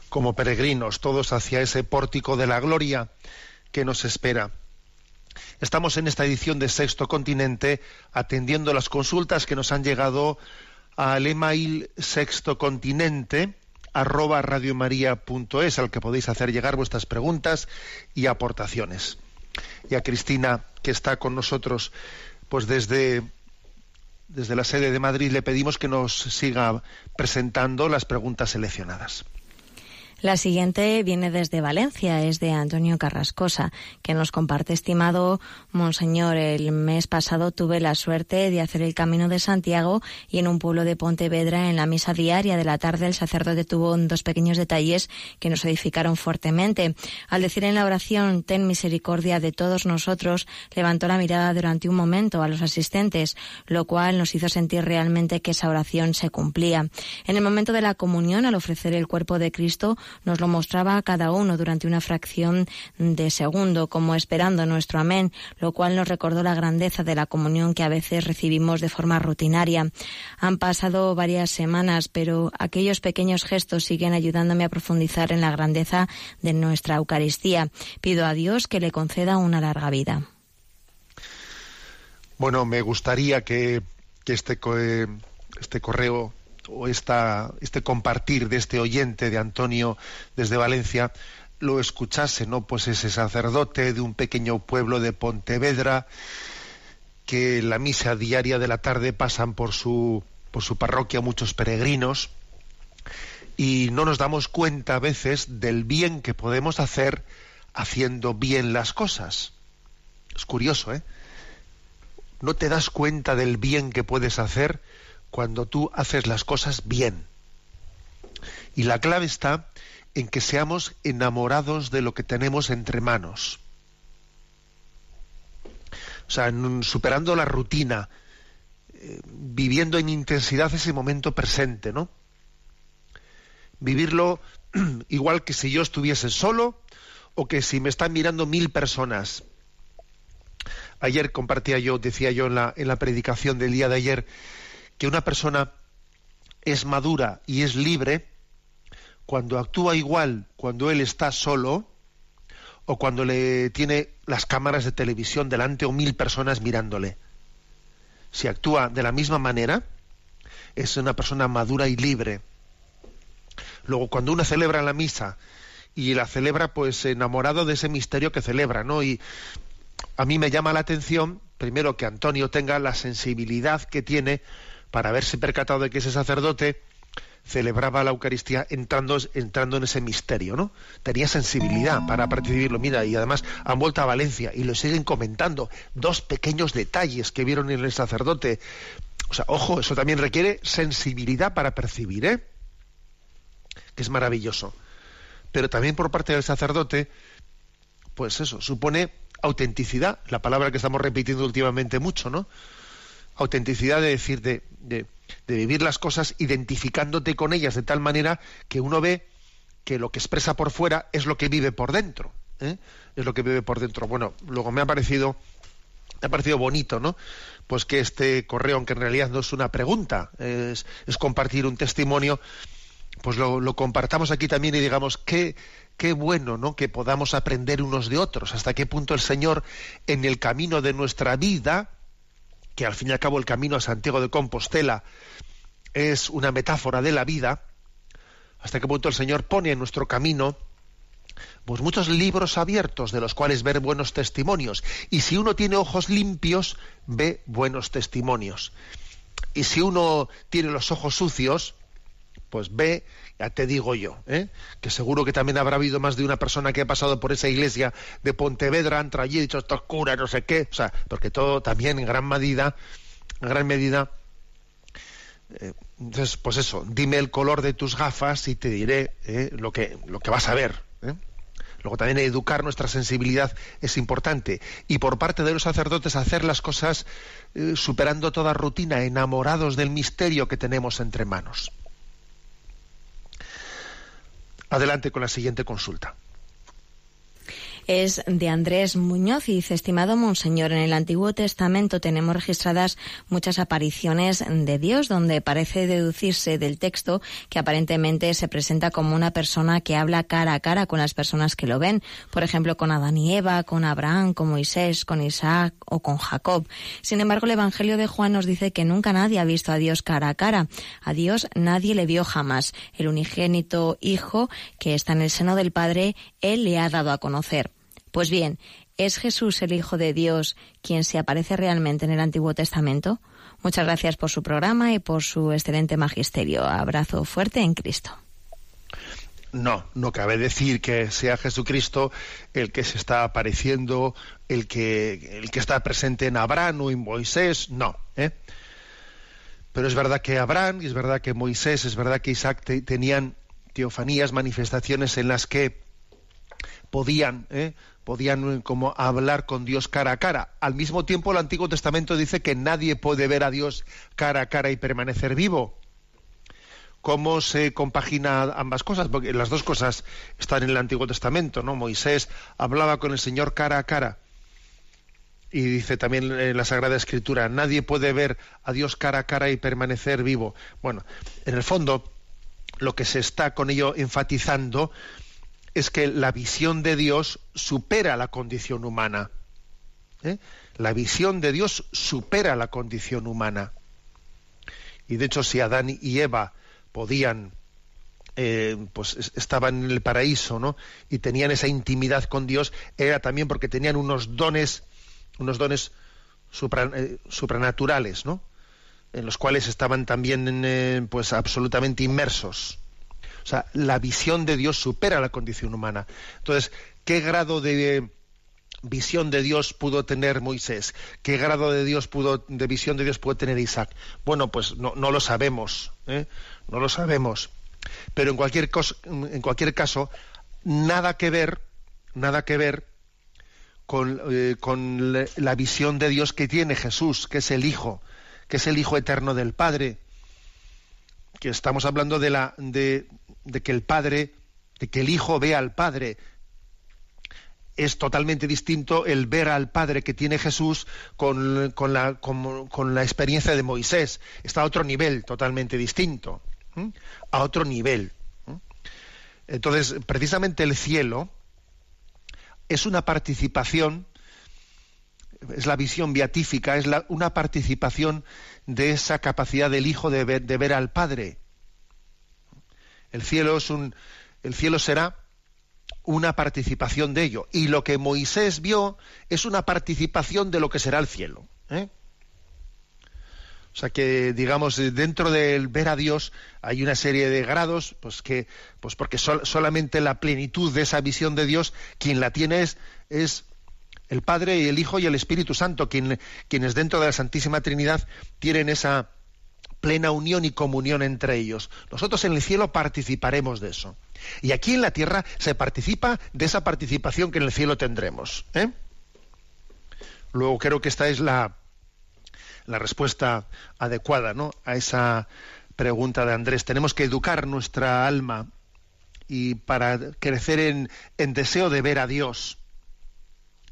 [0.09, 3.11] como peregrinos, todos hacia ese pórtico de la gloria
[3.71, 4.51] que nos espera.
[5.61, 7.79] Estamos en esta edición de Sexto Continente
[8.11, 10.37] atendiendo las consultas que nos han llegado
[10.97, 13.53] al email sextocontinente
[13.93, 17.69] arroba radiomaria.es al que podéis hacer llegar vuestras preguntas
[18.13, 19.17] y aportaciones.
[19.89, 21.93] Y a Cristina, que está con nosotros
[22.49, 23.23] pues desde
[24.27, 26.83] desde la sede de Madrid le pedimos que nos siga
[27.15, 29.25] presentando las preguntas seleccionadas.
[30.21, 35.41] La siguiente viene desde Valencia, es de Antonio Carrascosa, que nos comparte, estimado
[35.71, 40.47] Monseñor, el mes pasado tuve la suerte de hacer el Camino de Santiago y en
[40.47, 44.23] un pueblo de Pontevedra, en la misa diaria de la tarde, el sacerdote tuvo dos
[44.23, 45.09] pequeños detalles
[45.39, 46.95] que nos edificaron fuertemente.
[47.27, 51.95] Al decir en la oración, ten misericordia de todos nosotros, levantó la mirada durante un
[51.95, 53.35] momento a los asistentes,
[53.67, 56.87] lo cual nos hizo sentir realmente que esa oración se cumplía.
[57.25, 60.97] En el momento de la comunión, al ofrecer el cuerpo de Cristo, nos lo mostraba
[60.97, 66.07] a cada uno durante una fracción de segundo, como esperando nuestro amén, lo cual nos
[66.07, 69.91] recordó la grandeza de la comunión que a veces recibimos de forma rutinaria.
[70.39, 76.07] Han pasado varias semanas, pero aquellos pequeños gestos siguen ayudándome a profundizar en la grandeza
[76.41, 77.69] de nuestra Eucaristía.
[78.01, 80.23] Pido a Dios que le conceda una larga vida.
[82.37, 83.81] Bueno, me gustaría que,
[84.25, 84.59] que este,
[85.59, 86.33] este correo
[86.69, 89.97] o esta, este compartir de este oyente de Antonio
[90.35, 91.11] desde Valencia
[91.59, 92.67] lo escuchase, ¿no?
[92.67, 96.07] Pues ese sacerdote de un pequeño pueblo de Pontevedra
[97.25, 102.29] que la misa diaria de la tarde pasan por su, por su parroquia muchos peregrinos
[103.57, 107.23] y no nos damos cuenta a veces del bien que podemos hacer
[107.73, 109.53] haciendo bien las cosas.
[110.35, 111.01] Es curioso, ¿eh?
[112.41, 114.81] No te das cuenta del bien que puedes hacer
[115.35, 117.27] cuando tú haces las cosas bien.
[118.73, 119.67] Y la clave está
[120.13, 123.59] en que seamos enamorados de lo que tenemos entre manos.
[126.25, 128.07] O sea, superando la rutina,
[128.93, 132.07] eh, viviendo en intensidad ese momento presente, ¿no?
[133.81, 134.39] Vivirlo
[135.09, 136.81] igual que si yo estuviese solo
[137.33, 139.43] o que si me están mirando mil personas.
[141.01, 144.25] Ayer compartía yo, decía yo en la, en la predicación del día de ayer,
[144.97, 145.71] que una persona
[146.61, 148.27] es madura y es libre
[149.25, 151.87] cuando actúa igual cuando él está solo
[152.85, 157.17] o cuando le tiene las cámaras de televisión delante o mil personas mirándole.
[158.31, 159.83] Si actúa de la misma manera,
[160.75, 162.41] es una persona madura y libre.
[163.85, 165.37] Luego, cuando uno celebra la misa
[165.95, 169.01] y la celebra pues enamorado de ese misterio que celebra, ¿no?
[169.01, 169.19] Y
[170.17, 174.41] a mí me llama la atención, primero, que Antonio tenga la sensibilidad que tiene
[174.95, 176.81] para haberse percatado de que ese sacerdote
[177.43, 180.71] celebraba la Eucaristía entrando, entrando en ese misterio, ¿no?
[181.03, 182.79] Tenía sensibilidad para percibirlo.
[182.79, 185.69] Mira, y además han vuelto a Valencia y lo siguen comentando.
[185.95, 188.61] Dos pequeños detalles que vieron en el sacerdote.
[189.27, 192.47] O sea, ojo, eso también requiere sensibilidad para percibir, ¿eh?
[193.95, 194.73] Que es maravilloso.
[195.51, 197.11] Pero también por parte del sacerdote,
[198.13, 202.47] pues eso, supone autenticidad, la palabra que estamos repitiendo últimamente mucho, ¿no?
[203.35, 205.05] Autenticidad de decir, de, de,
[205.47, 209.27] vivir las cosas identificándote con ellas de tal manera que uno ve
[209.83, 212.31] que lo que expresa por fuera es lo que vive por dentro.
[212.59, 212.77] ¿eh?
[213.15, 214.07] Es lo que vive por dentro.
[214.07, 215.35] Bueno, luego me ha parecido,
[216.21, 217.15] me ha parecido bonito, ¿no?
[217.67, 221.77] Pues que este correo, aunque en realidad no es una pregunta, es, es compartir un
[221.77, 222.39] testimonio,
[223.21, 225.55] pues lo, lo compartamos aquí también y digamos qué,
[225.97, 226.75] qué bueno, ¿no?
[226.75, 228.53] Que podamos aprender unos de otros.
[228.53, 229.63] Hasta qué punto el Señor,
[230.07, 231.89] en el camino de nuestra vida,
[232.75, 235.03] que al fin y al cabo el camino a Santiago de Compostela
[235.93, 237.63] es una metáfora de la vida,
[238.59, 240.57] hasta qué punto el Señor pone en nuestro camino
[241.65, 244.83] pues muchos libros abiertos de los cuales ver buenos testimonios.
[245.09, 248.71] Y si uno tiene ojos limpios, ve buenos testimonios.
[249.53, 251.75] Y si uno tiene los ojos sucios,
[252.49, 253.05] pues ve,
[253.39, 254.47] ya te digo yo, ¿eh?
[254.81, 257.49] que seguro que también habrá habido más de una persona que ha pasado por esa
[257.49, 260.93] iglesia de Pontevedra, han traído y dicho, esto es cura, no sé qué, o sea,
[261.07, 262.75] porque todo también en gran medida,
[263.41, 264.11] en gran medida,
[265.59, 269.71] eh, entonces, pues eso, dime el color de tus gafas y te diré eh, lo,
[269.71, 270.83] que, lo que vas a ver.
[271.01, 271.13] ¿eh?
[271.83, 274.61] Luego también educar nuestra sensibilidad es importante.
[274.87, 277.05] Y por parte de los sacerdotes hacer las cosas
[277.75, 281.71] superando toda rutina, enamorados del misterio que tenemos entre manos.
[284.69, 286.15] Adelante con la siguiente consulta.
[287.87, 292.97] Es de Andrés Muñoz y dice, estimado Monseñor, en el Antiguo Testamento tenemos registradas
[293.29, 299.31] muchas apariciones de Dios donde parece deducirse del texto que aparentemente se presenta como una
[299.31, 302.91] persona que habla cara a cara con las personas que lo ven, por ejemplo, con
[302.91, 306.67] Adán y Eva, con Abraham, con Moisés, con Isaac o con Jacob.
[307.01, 310.01] Sin embargo, el Evangelio de Juan nos dice que nunca nadie ha visto a Dios
[310.01, 310.67] cara a cara.
[311.01, 312.73] A Dios nadie le vio jamás.
[312.93, 317.17] El unigénito Hijo que está en el seno del Padre, Él le ha dado a
[317.17, 317.74] conocer.
[318.15, 318.59] Pues bien,
[318.95, 323.19] ¿es Jesús el Hijo de Dios quien se aparece realmente en el Antiguo Testamento?
[323.61, 326.63] Muchas gracias por su programa y por su excelente magisterio.
[326.63, 328.17] Abrazo fuerte en Cristo.
[329.51, 332.09] No, no cabe decir que sea Jesucristo
[332.53, 334.15] el que se está apareciendo,
[334.47, 337.97] el que, el que está presente en Abraham o en Moisés, no.
[338.15, 338.31] ¿eh?
[339.73, 343.35] Pero es verdad que Abraham, es verdad que Moisés, es verdad que Isaac te- tenían
[343.73, 345.83] teofanías, manifestaciones en las que
[346.89, 347.73] podían, ¿eh?
[348.05, 350.53] Podían eh, como hablar con Dios cara a cara.
[350.61, 353.83] Al mismo tiempo, el Antiguo Testamento dice que nadie puede ver a Dios
[354.15, 355.77] cara a cara y permanecer vivo.
[357.01, 359.09] ¿Cómo se compagina ambas cosas?
[359.09, 360.05] Porque las dos cosas
[360.39, 361.75] están en el Antiguo Testamento, ¿no?
[361.75, 364.17] Moisés hablaba con el Señor cara a cara.
[365.51, 369.49] Y dice también en la Sagrada Escritura, nadie puede ver a Dios cara a cara
[369.49, 370.55] y permanecer vivo.
[370.81, 371.05] Bueno,
[371.45, 372.11] en el fondo,
[372.79, 374.91] lo que se está con ello enfatizando
[375.75, 379.29] es que la visión de Dios supera la condición humana.
[380.23, 380.37] ¿eh?
[380.77, 383.73] La visión de Dios supera la condición humana.
[385.07, 386.53] Y de hecho, si Adán y Eva
[386.91, 387.51] podían,
[388.37, 390.75] eh, pues es- estaban en el paraíso, ¿no?
[391.09, 394.83] Y tenían esa intimidad con Dios, era también porque tenían unos dones,
[395.37, 395.91] unos dones
[396.51, 398.41] supra- eh, supranaturales, ¿no?
[399.13, 402.79] En los cuales estaban también, eh, pues, absolutamente inmersos.
[403.45, 406.07] O sea, la visión de Dios supera la condición humana.
[406.39, 406.71] Entonces,
[407.03, 408.09] ¿qué grado de
[408.81, 410.95] visión de Dios pudo tener Moisés?
[411.21, 413.89] ¿Qué grado de Dios pudo, de visión de Dios pudo tener Isaac?
[414.25, 416.25] Bueno, pues no, no lo sabemos, ¿eh?
[416.69, 417.51] no lo sabemos.
[418.15, 418.67] Pero en cualquier,
[419.05, 420.09] en cualquier caso,
[420.63, 421.61] nada que ver,
[422.15, 422.87] nada que ver
[423.85, 428.01] con, eh, con le- la visión de Dios que tiene Jesús, que es el Hijo,
[428.47, 429.99] que es el Hijo eterno del Padre.
[431.39, 433.07] Que estamos hablando de la de,
[433.45, 434.33] de que el Padre,
[434.79, 436.17] de que el Hijo vea al Padre.
[437.77, 440.87] Es totalmente distinto el ver al Padre que tiene Jesús
[441.17, 444.21] con, con la, con- la experiencia de Moisés.
[444.43, 446.41] Está a otro nivel totalmente distinto.
[447.31, 448.11] A otro nivel.
[449.47, 451.29] Entonces, precisamente el cielo
[452.69, 454.07] es una participación,
[455.55, 458.23] es la visión beatífica, es la- una participación
[458.65, 461.37] de esa capacidad del Hijo de ver, de ver al Padre.
[463.15, 463.95] El cielo es un,
[464.43, 465.15] el cielo será
[466.03, 467.47] una participación de ello.
[467.53, 468.97] Y lo que Moisés vio
[469.29, 471.47] es una participación de lo que será el cielo.
[471.69, 471.87] ¿eh?
[473.73, 478.21] O sea que, digamos, dentro del ver a Dios hay una serie de grados, pues
[478.21, 478.47] que,
[478.79, 482.77] pues porque sol- solamente la plenitud de esa visión de Dios, quien la tiene es,
[483.09, 483.45] es
[484.09, 488.07] el Padre el Hijo y el Espíritu Santo, quien- quienes dentro de la Santísima Trinidad
[488.39, 489.09] tienen esa
[489.85, 491.69] plena unión y comunión entre ellos.
[491.91, 493.95] Nosotros en el cielo participaremos de eso.
[494.41, 498.45] Y aquí en la tierra se participa de esa participación que en el cielo tendremos.
[498.55, 498.71] ¿eh?
[500.33, 501.57] Luego creo que esta es la,
[502.65, 503.45] la respuesta
[503.77, 504.49] adecuada ¿no?
[504.65, 505.27] a esa
[505.75, 506.65] pregunta de Andrés.
[506.65, 508.47] Tenemos que educar nuestra alma
[509.27, 512.57] y para crecer en, en deseo de ver a Dios.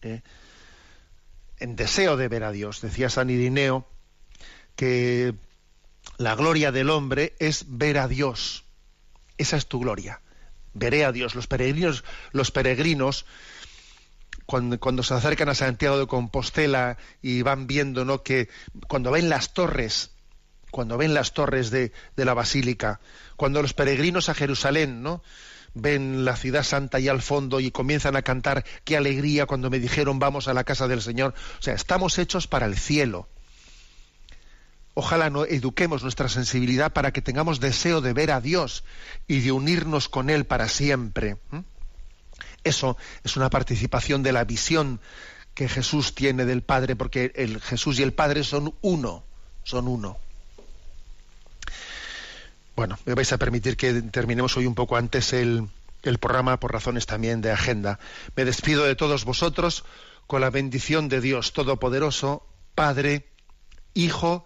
[0.03, 0.21] ¿eh?
[1.57, 2.81] En deseo de ver a Dios.
[2.81, 3.87] Decía San Irineo
[4.75, 5.33] que
[6.17, 8.65] la gloria del hombre es ver a Dios.
[9.37, 10.21] Esa es tu gloria.
[10.73, 11.35] Veré a Dios.
[11.35, 13.25] Los peregrinos, los peregrinos
[14.45, 18.23] cuando, se acercan a Santiago de Compostela y van viendo ¿no?
[18.23, 18.49] que
[18.87, 20.11] cuando ven las torres,
[20.71, 22.99] cuando ven las torres de, de la basílica,
[23.35, 25.23] cuando los peregrinos a Jerusalén, ¿no?
[25.73, 29.79] ven la ciudad santa y al fondo y comienzan a cantar qué alegría cuando me
[29.79, 31.33] dijeron vamos a la casa del Señor.
[31.59, 33.27] O sea, estamos hechos para el cielo.
[34.95, 38.83] Ojalá no eduquemos nuestra sensibilidad para que tengamos deseo de ver a Dios
[39.27, 41.37] y de unirnos con Él para siempre.
[42.63, 44.99] Eso es una participación de la visión
[45.55, 49.23] que Jesús tiene del Padre, porque el Jesús y el Padre son uno,
[49.63, 50.17] son uno.
[52.75, 55.69] Bueno, me vais a permitir que terminemos hoy un poco antes el,
[56.03, 57.99] el programa por razones también de agenda.
[58.35, 59.85] Me despido de todos vosotros
[60.27, 63.27] con la bendición de Dios Todopoderoso, Padre,
[63.93, 64.45] Hijo